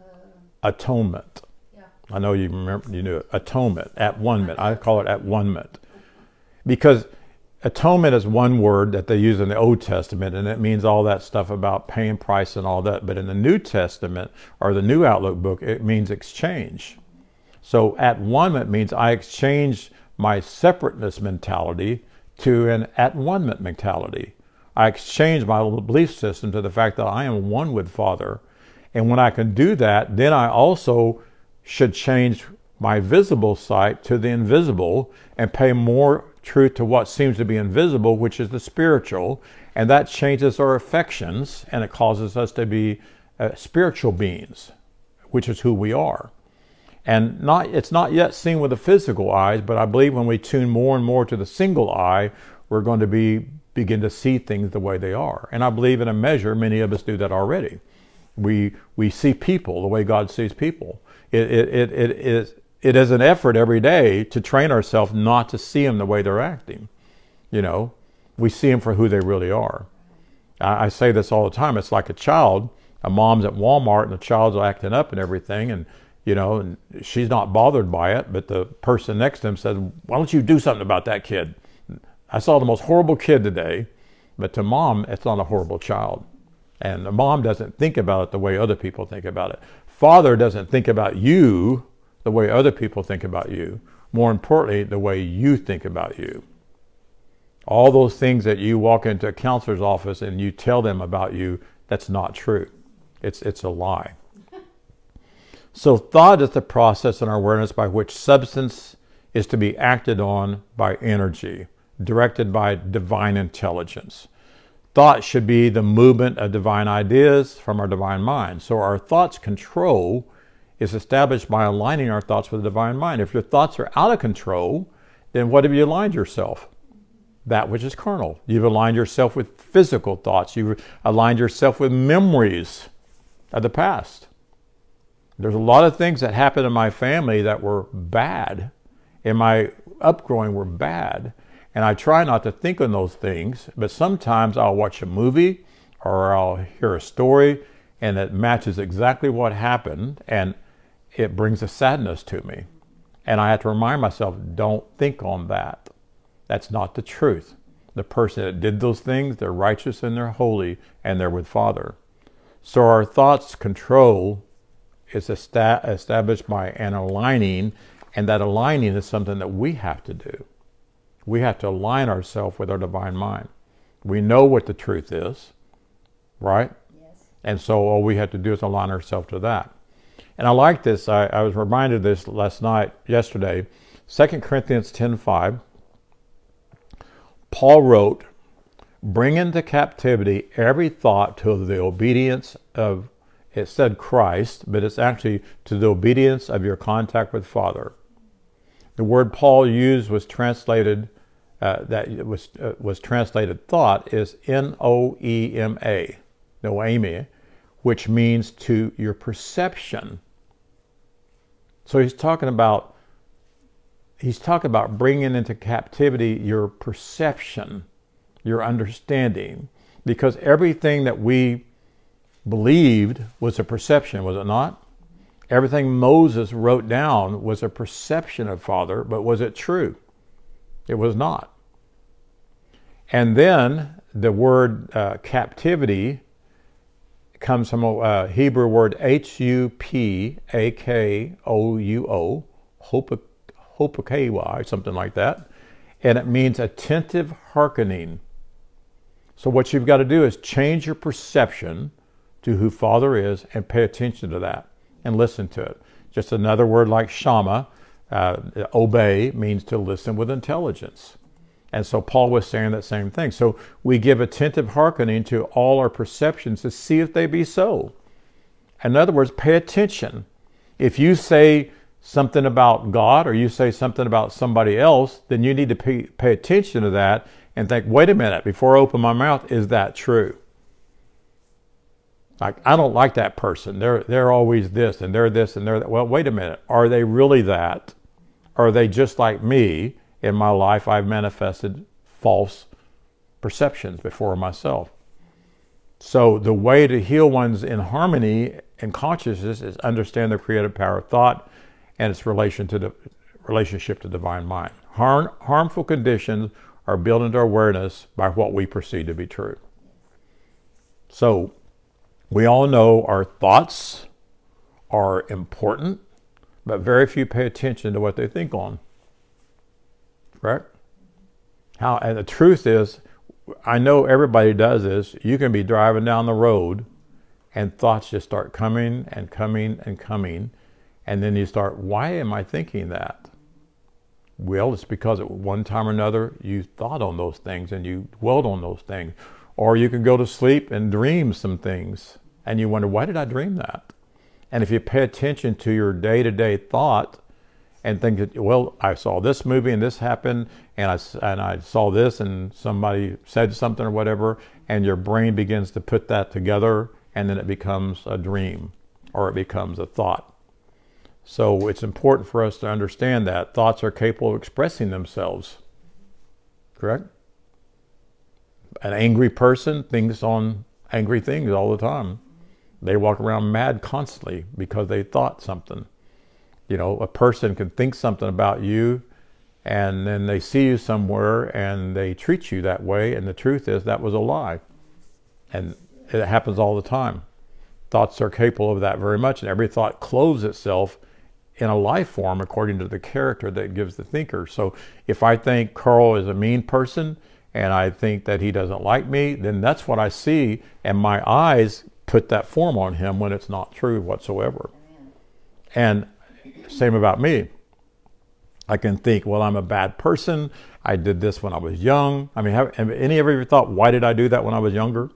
[0.00, 0.04] Uh,
[0.62, 1.42] Atonement.
[2.10, 3.26] I know you remember you knew it.
[3.32, 4.58] Atonement, at one minute.
[4.58, 5.78] I call it at one minute.
[6.66, 7.06] Because
[7.62, 11.02] atonement is one word that they use in the Old Testament, and it means all
[11.04, 13.06] that stuff about paying price and all that.
[13.06, 16.98] But in the New Testament or the New Outlook book, it means exchange.
[17.62, 22.04] So at one minute means I exchange my separateness mentality
[22.38, 24.34] to an at one mentality.
[24.76, 28.40] I exchange my belief system to the fact that I am one with Father.
[28.94, 31.22] And when I can do that, then I also
[31.62, 32.44] should change
[32.78, 37.56] my visible sight to the invisible and pay more truth to what seems to be
[37.56, 39.42] invisible, which is the spiritual.
[39.74, 43.00] And that changes our affections and it causes us to be
[43.38, 44.70] uh, spiritual beings,
[45.30, 46.30] which is who we are.
[47.06, 50.38] And not, it's not yet seen with the physical eyes, but I believe when we
[50.38, 52.30] tune more and more to the single eye,
[52.68, 55.48] we're going to be begin to see things the way they are.
[55.50, 57.80] And I believe in a measure, many of us do that already.
[58.36, 61.00] We, we see people the way God sees people
[61.34, 65.48] it, it, it, it, is, it is an effort every day to train ourselves not
[65.48, 66.88] to see them the way they're acting.
[67.50, 67.92] You know,
[68.38, 69.86] we see them for who they really are.
[70.60, 71.76] I, I say this all the time.
[71.76, 72.68] It's like a child.
[73.02, 75.86] A mom's at Walmart and the child's acting up and everything, and
[76.24, 78.32] you know, and she's not bothered by it.
[78.32, 79.76] But the person next to him says,
[80.06, 81.54] "Why don't you do something about that kid?"
[82.30, 83.88] I saw the most horrible kid today,
[84.38, 86.24] but to mom, it's not a horrible child.
[86.84, 89.60] And the mom doesn't think about it the way other people think about it.
[89.86, 91.86] Father doesn't think about you
[92.24, 93.80] the way other people think about you.
[94.12, 96.44] More importantly, the way you think about you.
[97.66, 101.32] All those things that you walk into a counselor's office and you tell them about
[101.32, 101.58] you,
[101.88, 102.70] that's not true.
[103.22, 104.12] It's, it's a lie.
[105.76, 108.94] So, thought is the process in our awareness by which substance
[109.32, 111.66] is to be acted on by energy,
[112.00, 114.28] directed by divine intelligence.
[114.94, 118.62] Thought should be the movement of divine ideas from our divine mind.
[118.62, 120.30] So our thoughts control
[120.78, 123.20] is established by aligning our thoughts with the divine mind.
[123.20, 124.88] If your thoughts are out of control,
[125.32, 126.68] then what have you aligned yourself?
[127.44, 128.38] That which is carnal.
[128.46, 130.54] You've aligned yourself with physical thoughts.
[130.54, 132.88] You've aligned yourself with memories
[133.52, 134.28] of the past.
[135.38, 138.70] There's a lot of things that happened in my family that were bad,
[139.24, 141.32] in my upgrowing were bad.
[141.74, 145.64] And I try not to think on those things, but sometimes I'll watch a movie
[146.04, 147.64] or I'll hear a story
[148.00, 150.54] and it matches exactly what happened and
[151.16, 152.64] it brings a sadness to me.
[153.26, 155.88] And I have to remind myself don't think on that.
[156.46, 157.54] That's not the truth.
[157.94, 161.94] The person that did those things, they're righteous and they're holy and they're with Father.
[162.62, 164.44] So our thoughts control
[165.12, 167.72] is established by an aligning,
[168.16, 170.44] and that aligning is something that we have to do.
[171.26, 173.48] We have to align ourselves with our divine mind.
[174.02, 175.52] We know what the truth is,
[176.40, 176.70] right?
[177.00, 177.24] Yes.
[177.42, 179.74] And so all we have to do is align ourselves to that.
[180.36, 181.08] And I like this.
[181.08, 183.66] I, I was reminded of this last night, yesterday.
[184.08, 185.60] 2 Corinthians 10.5,
[187.50, 188.24] Paul wrote,
[189.02, 193.08] Bring into captivity every thought to the obedience of,
[193.54, 197.92] it said Christ, but it's actually to the obedience of your contact with Father.
[198.96, 201.08] The word Paul used was translated,
[201.64, 206.14] uh, that was, uh, was translated thought, is N O E M A,
[206.62, 207.26] noemi,
[207.80, 210.20] which means to your perception.
[211.86, 212.94] So he's talking about
[214.18, 217.84] he's talking about bringing into captivity your perception,
[218.42, 219.70] your understanding,
[220.04, 221.64] because everything that we
[222.46, 224.86] believed was a perception, was it not?
[225.48, 229.96] Everything Moses wrote down was a perception of Father, but was it true?
[230.88, 231.53] It was not.
[233.14, 236.22] And then the word uh, captivity
[237.38, 242.44] comes from a uh, Hebrew word H U P A K O U O,
[242.82, 245.48] hopakewa, something like that.
[246.02, 248.18] And it means attentive hearkening.
[249.36, 251.92] So, what you've got to do is change your perception
[252.42, 254.66] to who Father is and pay attention to that
[255.04, 255.80] and listen to it.
[256.10, 257.68] Just another word like shama,
[258.10, 258.38] uh,
[258.74, 261.16] obey, means to listen with intelligence.
[261.74, 263.32] And so Paul was saying that same thing.
[263.32, 267.92] So we give attentive hearkening to all our perceptions to see if they be so.
[268.84, 270.24] In other words, pay attention.
[270.78, 275.52] If you say something about God or you say something about somebody else, then you
[275.52, 279.00] need to pay, pay attention to that and think, wait a minute, before I open
[279.00, 280.38] my mouth, is that true?
[282.40, 283.80] Like, I don't like that person.
[283.80, 285.90] They're, they're always this and they're this and they're that.
[285.90, 286.62] Well, wait a minute.
[286.68, 287.94] Are they really that?
[288.54, 289.96] Are they just like me?
[290.24, 292.64] In my life, I've manifested false
[293.42, 294.90] perceptions before myself.
[296.00, 300.98] So, the way to heal one's in harmony and consciousness is understand the creative power
[300.98, 301.50] of thought
[301.98, 302.92] and its relation to the
[303.46, 304.72] relationship to divine mind.
[304.92, 306.50] Harm, harmful conditions
[306.86, 309.58] are built into awareness by what we perceive to be true.
[311.10, 311.52] So,
[312.30, 314.06] we all know our thoughts
[314.90, 316.00] are important,
[316.64, 318.78] but very few pay attention to what they think on
[320.44, 320.76] correct?
[321.78, 323.00] How, and the truth is,
[323.64, 325.16] I know everybody does this.
[325.22, 326.84] You can be driving down the road
[327.54, 330.50] and thoughts just start coming and coming and coming.
[331.06, 333.30] And then you start, why am I thinking that?
[334.36, 338.08] Well, it's because at one time or another you thought on those things and you
[338.20, 339.14] dwelled on those things.
[339.56, 343.16] Or you can go to sleep and dream some things and you wonder, why did
[343.16, 343.94] I dream that?
[344.52, 347.18] And if you pay attention to your day to day thought,
[347.84, 351.58] and think that well I saw this movie and this happened and I and I
[351.58, 356.32] saw this and somebody said something or whatever and your brain begins to put that
[356.32, 358.72] together and then it becomes a dream
[359.12, 360.34] or it becomes a thought.
[361.22, 365.58] So it's important for us to understand that thoughts are capable of expressing themselves.
[366.76, 367.04] Correct?
[368.82, 372.18] An angry person thinks on angry things all the time.
[372.82, 375.86] They walk around mad constantly because they thought something
[376.68, 379.02] you know, a person can think something about you
[379.64, 383.66] and then they see you somewhere and they treat you that way, and the truth
[383.66, 384.60] is that was a lie.
[385.52, 385.74] And
[386.12, 387.22] it happens all the time.
[387.90, 390.98] Thoughts are capable of that very much, and every thought clothes itself
[391.56, 394.46] in a life form according to the character that gives the thinker.
[394.46, 394.74] So
[395.06, 397.16] if I think Carl is a mean person
[397.54, 401.22] and I think that he doesn't like me, then that's what I see, and my
[401.26, 404.70] eyes put that form on him when it's not true whatsoever.
[405.74, 406.06] And
[406.68, 407.48] same about me.
[408.68, 410.50] I can think, well, I'm a bad person.
[410.84, 412.30] I did this when I was young.
[412.34, 414.58] I mean, have, have any of you thought, why did I do that when I
[414.58, 415.10] was younger?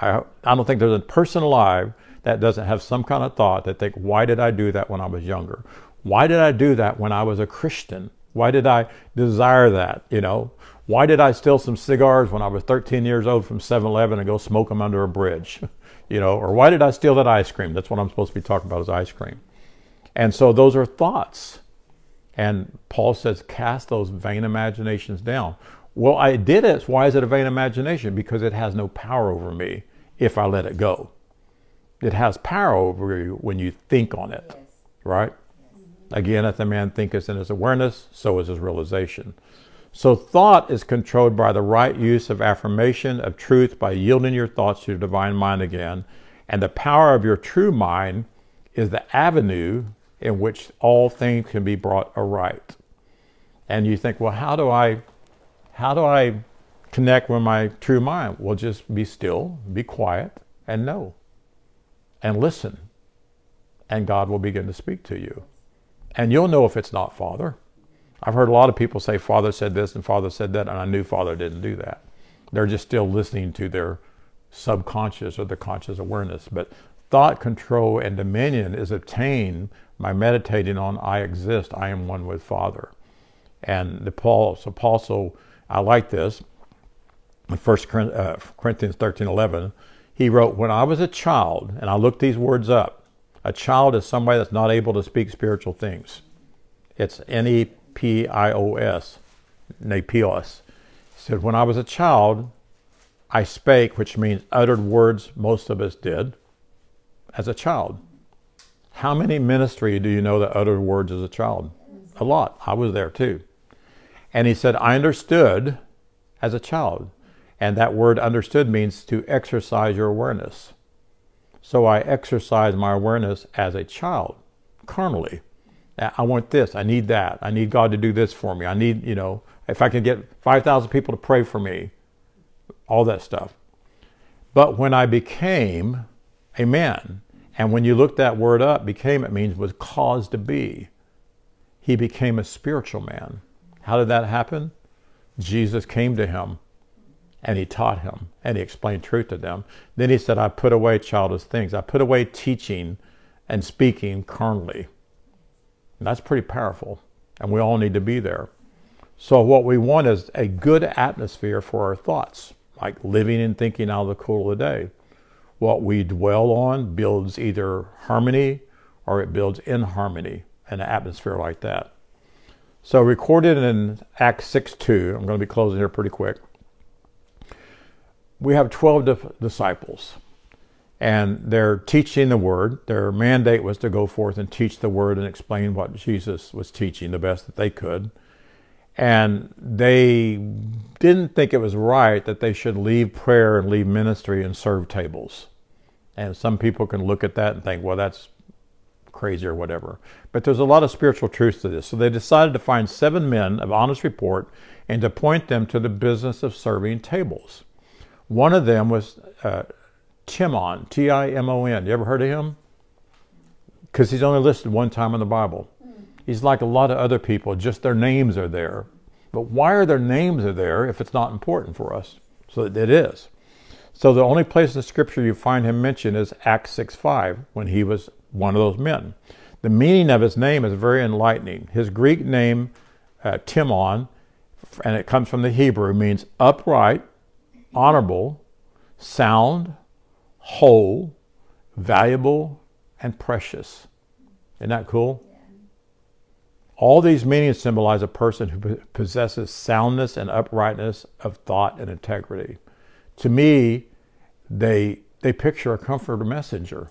[0.00, 3.64] I, I don't think there's a person alive that doesn't have some kind of thought
[3.64, 5.64] that think, why did I do that when I was younger?
[6.02, 8.10] Why did I do that when I was a Christian?
[8.32, 10.04] Why did I desire that?
[10.10, 10.52] You know,
[10.86, 14.26] why did I steal some cigars when I was 13 years old from 7-Eleven and
[14.26, 15.60] go smoke them under a bridge?
[16.08, 17.72] you know, or why did I steal that ice cream?
[17.74, 19.40] That's what I'm supposed to be talking about is ice cream.
[20.18, 21.60] And so those are thoughts.
[22.34, 25.54] And Paul says, cast those vain imaginations down.
[25.94, 26.88] Well, I did it.
[26.88, 28.16] Why is it a vain imagination?
[28.16, 29.84] Because it has no power over me
[30.18, 31.10] if I let it go.
[32.02, 34.58] It has power over you when you think on it, yes.
[35.04, 35.32] right?
[35.32, 36.18] Yes.
[36.18, 39.34] Again, if the man thinketh in his awareness, so is his realization.
[39.92, 44.48] So thought is controlled by the right use of affirmation of truth by yielding your
[44.48, 46.04] thoughts to your divine mind again.
[46.48, 48.24] And the power of your true mind
[48.74, 49.86] is the avenue
[50.20, 52.76] in which all things can be brought aright.
[53.68, 55.02] And you think, well, how do I,
[55.72, 56.40] how do I
[56.90, 58.36] connect with my true mind?
[58.38, 60.32] Well, just be still, be quiet,
[60.66, 61.14] and know,
[62.22, 62.78] and listen,
[63.88, 65.44] and God will begin to speak to you,
[66.16, 67.56] and you'll know if it's not Father.
[68.22, 70.76] I've heard a lot of people say Father said this and Father said that, and
[70.76, 72.04] I knew Father didn't do that.
[72.52, 74.00] They're just still listening to their
[74.50, 76.48] subconscious or their conscious awareness.
[76.50, 76.72] But
[77.10, 79.68] thought control and dominion is obtained
[80.00, 82.90] by meditating on I exist, I am one with Father.
[83.62, 85.36] And the Paul, so Paul, so
[85.68, 86.42] I like this.
[87.48, 87.78] In 1
[88.12, 89.72] uh, Corinthians 13 11,
[90.14, 93.04] he wrote, When I was a child, and I looked these words up,
[93.44, 96.22] a child is somebody that's not able to speak spiritual things.
[96.96, 99.18] It's N E P I O S,
[99.82, 100.60] nepios.
[101.16, 102.50] He said, When I was a child,
[103.30, 106.34] I spake, which means uttered words most of us did
[107.36, 107.98] as a child.
[108.98, 111.70] How many ministry do you know that uttered words as a child?
[112.16, 112.60] A lot.
[112.66, 113.42] I was there too.
[114.34, 115.78] And he said, I understood
[116.42, 117.08] as a child.
[117.60, 120.72] And that word understood means to exercise your awareness.
[121.62, 124.34] So I exercise my awareness as a child,
[124.86, 125.42] carnally.
[125.96, 126.74] I want this.
[126.74, 127.38] I need that.
[127.40, 128.66] I need God to do this for me.
[128.66, 131.92] I need, you know, if I can get 5,000 people to pray for me,
[132.88, 133.54] all that stuff.
[134.54, 136.06] But when I became
[136.58, 137.20] a man,
[137.58, 140.88] and when you look that word up, became it means was caused to be,
[141.80, 143.40] he became a spiritual man.
[143.82, 144.70] How did that happen?
[145.40, 146.60] Jesus came to him
[147.42, 149.64] and he taught him and he explained truth to them.
[149.96, 151.74] Then he said, I put away childish things.
[151.74, 152.96] I put away teaching
[153.48, 154.86] and speaking carnally.
[155.98, 157.02] And that's pretty powerful.
[157.40, 158.50] And we all need to be there.
[159.16, 163.90] So, what we want is a good atmosphere for our thoughts, like living and thinking
[163.90, 164.90] out of the cool of the day.
[165.58, 168.60] What we dwell on builds either harmony
[169.06, 171.92] or it builds inharmony, an atmosphere like that.
[172.82, 176.38] So, recorded in Acts 6 2, I'm going to be closing here pretty quick.
[178.40, 180.14] We have 12 disciples,
[181.00, 182.78] and they're teaching the word.
[182.86, 186.70] Their mandate was to go forth and teach the word and explain what Jesus was
[186.70, 188.10] teaching the best that they could.
[188.98, 190.36] And they
[190.98, 194.88] didn't think it was right that they should leave prayer and leave ministry and serve
[194.88, 195.46] tables.
[196.16, 198.28] And some people can look at that and think, well, that's
[199.12, 200.00] crazy or whatever.
[200.32, 201.86] But there's a lot of spiritual truth to this.
[201.86, 204.48] So they decided to find seven men of honest report
[204.88, 207.62] and to point them to the business of serving tables.
[208.26, 209.62] One of them was uh,
[210.26, 211.86] Timon, T I M O N.
[211.86, 212.56] You ever heard of him?
[213.92, 215.70] Because he's only listed one time in the Bible.
[216.28, 218.84] He's like a lot of other people, just their names are there.
[219.32, 222.16] But why are their names are there if it's not important for us?
[222.50, 223.28] So it is.
[223.94, 227.68] So the only place in Scripture you find him mentioned is Acts 6 5, when
[227.68, 229.14] he was one of those men.
[229.62, 231.70] The meaning of his name is very enlightening.
[231.72, 232.72] His Greek name,
[233.24, 234.08] uh, Timon,
[234.84, 237.04] and it comes from the Hebrew, means upright,
[237.74, 238.44] honorable,
[238.98, 239.72] sound,
[240.36, 241.16] whole,
[241.74, 242.62] valuable,
[243.00, 243.86] and precious.
[244.60, 245.24] Isn't that cool?
[246.78, 252.58] All these meanings symbolize a person who possesses soundness and uprightness of thought and integrity.
[253.16, 253.88] To me,
[254.48, 256.90] they, they picture a comforter messenger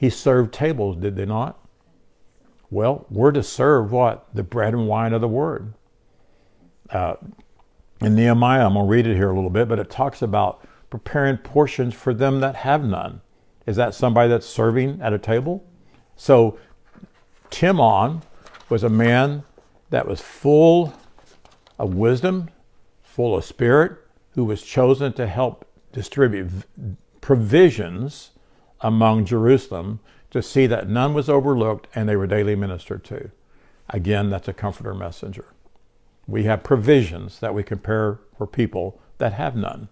[0.00, 1.58] he served tables, did they not?
[2.70, 4.34] Well, we're to serve what?
[4.34, 5.74] The bread and wine of the word.
[6.88, 7.16] Uh,
[8.00, 10.66] in Nehemiah, I'm going to read it here a little bit, but it talks about
[10.88, 13.20] preparing portions for them that have none.
[13.66, 15.66] Is that somebody that's serving at a table?
[16.16, 16.58] So,
[17.50, 18.22] Timon
[18.70, 19.42] was a man
[19.90, 20.94] that was full
[21.78, 22.50] of wisdom,
[23.02, 23.98] full of spirit,
[24.32, 26.50] who was chosen to help distribute
[27.20, 28.30] provisions
[28.80, 30.00] among Jerusalem
[30.30, 33.30] to see that none was overlooked and they were daily ministered to.
[33.88, 35.46] Again, that's a comforter messenger.
[36.26, 39.88] We have provisions that we compare for people that have none.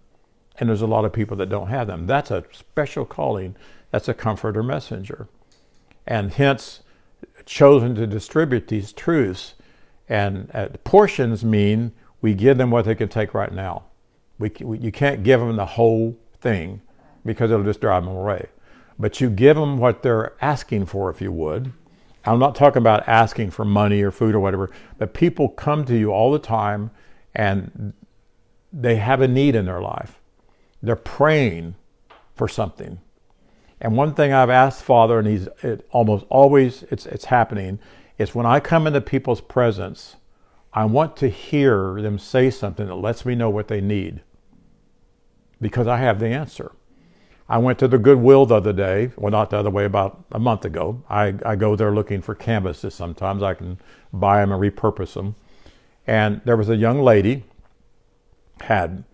[0.58, 2.06] And there's a lot of people that don't have them.
[2.06, 3.56] That's a special calling.
[3.90, 5.28] That's a comforter messenger.
[6.06, 6.80] And hence,
[7.48, 9.54] chosen to distribute these truths.
[10.08, 13.84] And uh, portions mean we give them what they can take right now.
[14.38, 16.80] We, we, you can't give them the whole thing
[17.24, 18.46] because it'll just drive them away
[18.98, 21.72] but you give them what they're asking for, if you would.
[22.24, 25.96] I'm not talking about asking for money or food or whatever, but people come to
[25.96, 26.90] you all the time
[27.34, 27.92] and
[28.72, 30.18] they have a need in their life.
[30.82, 31.76] They're praying
[32.34, 33.00] for something.
[33.80, 37.78] And one thing I've asked Father, and he's it almost always it's it's happening,
[38.18, 40.16] is when I come into people's presence,
[40.72, 44.22] I want to hear them say something that lets me know what they need.
[45.60, 46.72] Because I have the answer.
[47.48, 49.10] I went to the Goodwill the other day.
[49.16, 51.02] Well, not the other way, about a month ago.
[51.08, 53.42] I, I go there looking for canvases sometimes.
[53.42, 53.78] I can
[54.12, 55.34] buy them and repurpose them.
[56.06, 57.44] And there was a young lady,
[58.60, 59.04] had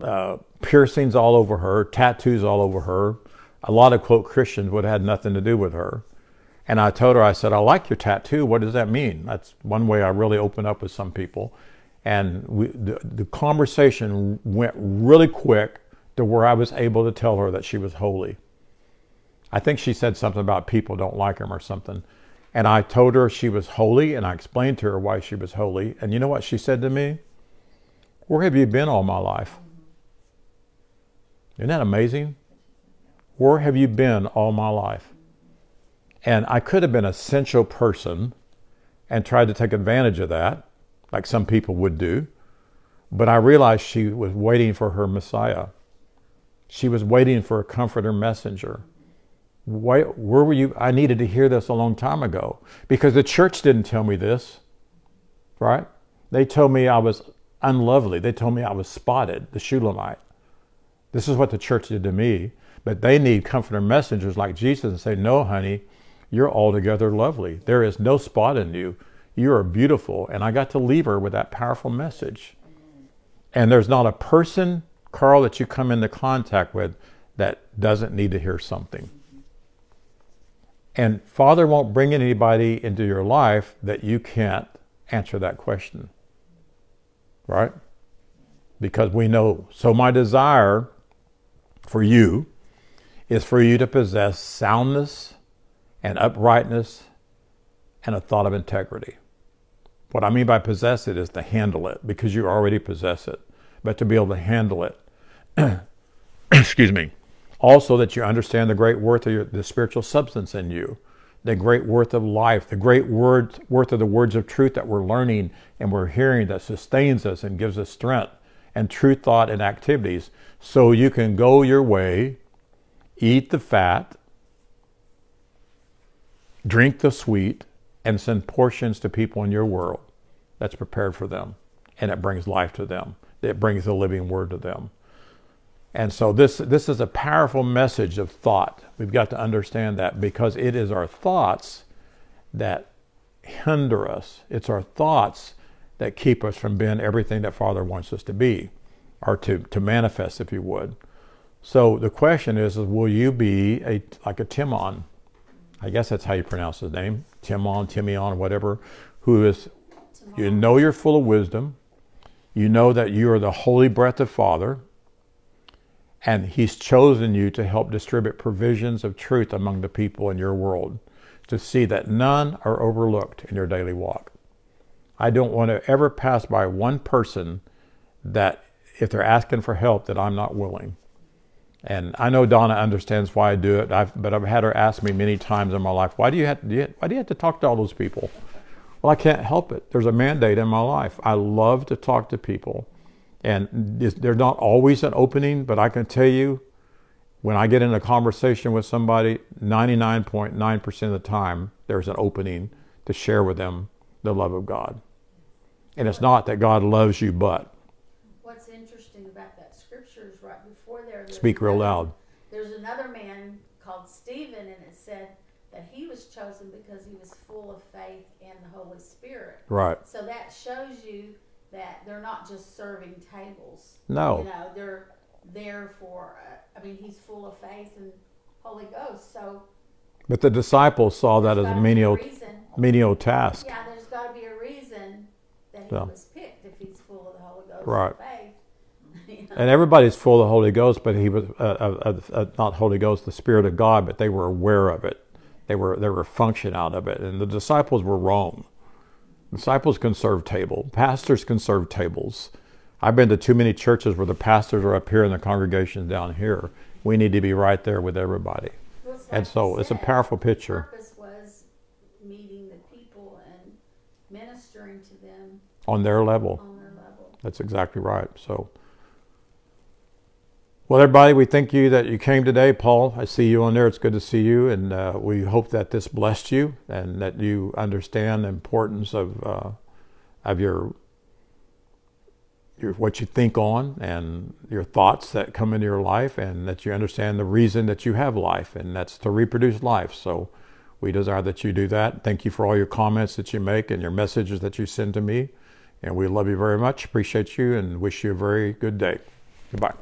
[0.00, 3.16] uh, piercings all over her, tattoos all over her.
[3.64, 6.02] A lot of quote Christians would have had nothing to do with her.
[6.66, 8.46] And I told her, I said, I like your tattoo.
[8.46, 9.24] What does that mean?
[9.26, 11.52] That's one way I really open up with some people.
[12.04, 15.80] And we, the, the conversation went really quick
[16.16, 18.36] to where I was able to tell her that she was holy.
[19.52, 22.02] I think she said something about people don't like him or something.
[22.54, 25.54] And I told her she was holy and I explained to her why she was
[25.54, 25.96] holy.
[26.00, 27.18] And you know what she said to me?
[28.26, 29.58] Where have you been all my life?
[31.58, 32.36] Isn't that amazing?
[33.40, 35.14] Where have you been all my life?
[36.26, 38.34] And I could have been a sensual person
[39.08, 40.68] and tried to take advantage of that,
[41.10, 42.26] like some people would do.
[43.10, 45.68] But I realized she was waiting for her Messiah.
[46.68, 48.82] She was waiting for a comforter messenger.
[49.64, 50.74] Why, where were you?
[50.76, 54.16] I needed to hear this a long time ago because the church didn't tell me
[54.16, 54.60] this,
[55.58, 55.86] right?
[56.30, 57.22] They told me I was
[57.62, 58.18] unlovely.
[58.18, 60.18] They told me I was spotted, the Shulamite.
[61.12, 62.52] This is what the church did to me.
[62.84, 65.82] But they need comforter messengers like Jesus and say, No, honey,
[66.30, 67.60] you're altogether lovely.
[67.64, 68.96] There is no spot in you.
[69.34, 70.28] You are beautiful.
[70.28, 72.56] And I got to leave her with that powerful message.
[73.52, 76.94] And there's not a person, Carl, that you come into contact with
[77.36, 79.10] that doesn't need to hear something.
[80.94, 84.68] And Father won't bring anybody into your life that you can't
[85.10, 86.10] answer that question.
[87.46, 87.72] Right?
[88.80, 89.68] Because we know.
[89.72, 90.88] So, my desire
[91.82, 92.46] for you
[93.30, 95.34] is for you to possess soundness
[96.02, 97.04] and uprightness
[98.04, 99.16] and a thought of integrity.
[100.10, 103.40] What I mean by possess it is to handle it because you already possess it,
[103.84, 105.00] but to be able to handle it.
[106.52, 107.12] Excuse me.
[107.60, 110.98] Also, that you understand the great worth of your, the spiritual substance in you,
[111.44, 114.88] the great worth of life, the great word, worth of the words of truth that
[114.88, 118.32] we're learning and we're hearing that sustains us and gives us strength
[118.74, 122.38] and true thought and activities so you can go your way,
[123.20, 124.16] eat the fat,
[126.66, 127.64] drink the sweet,
[128.04, 130.00] and send portions to people in your world
[130.58, 131.54] that's prepared for them.
[132.00, 134.90] And it brings life to them, it brings the living word to them.
[135.92, 138.82] And so this, this is a powerful message of thought.
[138.96, 141.82] We've got to understand that because it is our thoughts
[142.54, 142.92] that
[143.42, 144.40] hinder us.
[144.48, 145.54] It's our thoughts
[145.98, 148.70] that keep us from being everything that Father wants us to be,
[149.20, 150.96] or to, to manifest, if you would.
[151.62, 155.04] So the question is, is will you be a like a Timon?
[155.82, 158.78] I guess that's how you pronounce his name, Timon, Timion, whatever,
[159.20, 159.68] who is,
[160.36, 161.76] you know you're full of wisdom.
[162.52, 164.80] You know that you are the holy breath of Father,
[166.26, 170.54] and He's chosen you to help distribute provisions of truth among the people in your
[170.54, 170.98] world,
[171.46, 174.32] to see that none are overlooked in your daily walk.
[175.18, 177.60] I don't want to ever pass by one person
[178.24, 178.64] that,
[178.98, 180.96] if they're asking for help, that I'm not willing.
[181.84, 185.02] And I know Donna understands why I do it, I've, but I've had her ask
[185.02, 187.26] me many times in my life, why do, you have to, why do you have
[187.28, 188.30] to talk to all those people?
[189.00, 189.90] Well, I can't help it.
[189.90, 191.18] There's a mandate in my life.
[191.22, 192.86] I love to talk to people.
[193.42, 196.60] And there's not always an opening, but I can tell you,
[197.40, 202.70] when I get in a conversation with somebody, 99.9% of the time, there's an opening
[203.06, 203.88] to share with them
[204.22, 205.00] the love of God.
[205.96, 207.72] And it's not that God loves you, but
[208.42, 211.24] What's interesting about that scripture is right before there.
[211.24, 212.12] there's speak real loud.
[212.50, 215.28] There's another man called Stephen, and it said
[215.72, 219.58] that he was chosen because he was full of faith and the Holy Spirit.
[219.70, 219.96] Right.
[220.06, 221.34] So that shows you
[221.72, 223.94] that they're not just serving tables.
[224.08, 224.38] No.
[224.40, 225.06] You know, they're
[225.54, 226.36] there for.
[226.46, 228.12] Uh, I mean, he's full of faith and
[228.62, 229.32] Holy Ghost.
[229.32, 229.62] So
[230.28, 232.48] But the disciples saw that as a menial, reason.
[232.76, 233.66] menial task.
[233.66, 235.28] Yeah, there's got to be a reason
[235.72, 236.02] that he Yeah.
[236.02, 238.12] was picked if he's full of the Holy Ghost Right.
[239.50, 239.56] And faith.
[239.56, 239.62] You know?
[239.62, 242.98] And everybody's full of the Holy Ghost, but he was uh, uh, uh, not Holy
[242.98, 244.06] Ghost, the Spirit of God.
[244.06, 245.24] But they were aware of it.
[245.66, 247.20] They were they were function out of it.
[247.20, 248.64] And the disciples were wrong.
[249.52, 250.88] Disciples can serve table.
[250.92, 252.50] Pastors can serve tables.
[253.02, 256.08] I've been to too many churches where the pastors are up here and the congregation's
[256.08, 256.70] down here.
[257.02, 258.68] We need to be right there with everybody.
[259.04, 261.64] Well, And so you it's a powerful picture Purpose was
[262.24, 263.72] meeting the people and
[264.30, 266.60] ministering to them on their level.
[266.62, 267.36] on their level.
[267.42, 268.28] That's exactly right.
[268.36, 268.68] So,
[270.90, 272.72] well, everybody, we thank you that you came today.
[272.72, 273.86] Paul, I see you on there.
[273.86, 274.68] It's good to see you.
[274.68, 279.40] And uh, we hope that this blessed you and that you understand the importance of,
[279.44, 279.70] uh,
[280.44, 280.92] of your
[282.76, 286.84] your, what you think on and your thoughts that come into your life, and that
[286.84, 290.12] you understand the reason that you have life, and that's to reproduce life.
[290.12, 290.48] So
[291.00, 292.24] we desire that you do that.
[292.24, 295.14] Thank you for all your comments that you make and your messages that you send
[295.14, 295.50] to me.
[296.02, 299.18] And we love you very much, appreciate you, and wish you a very good day.
[299.70, 299.94] Goodbye.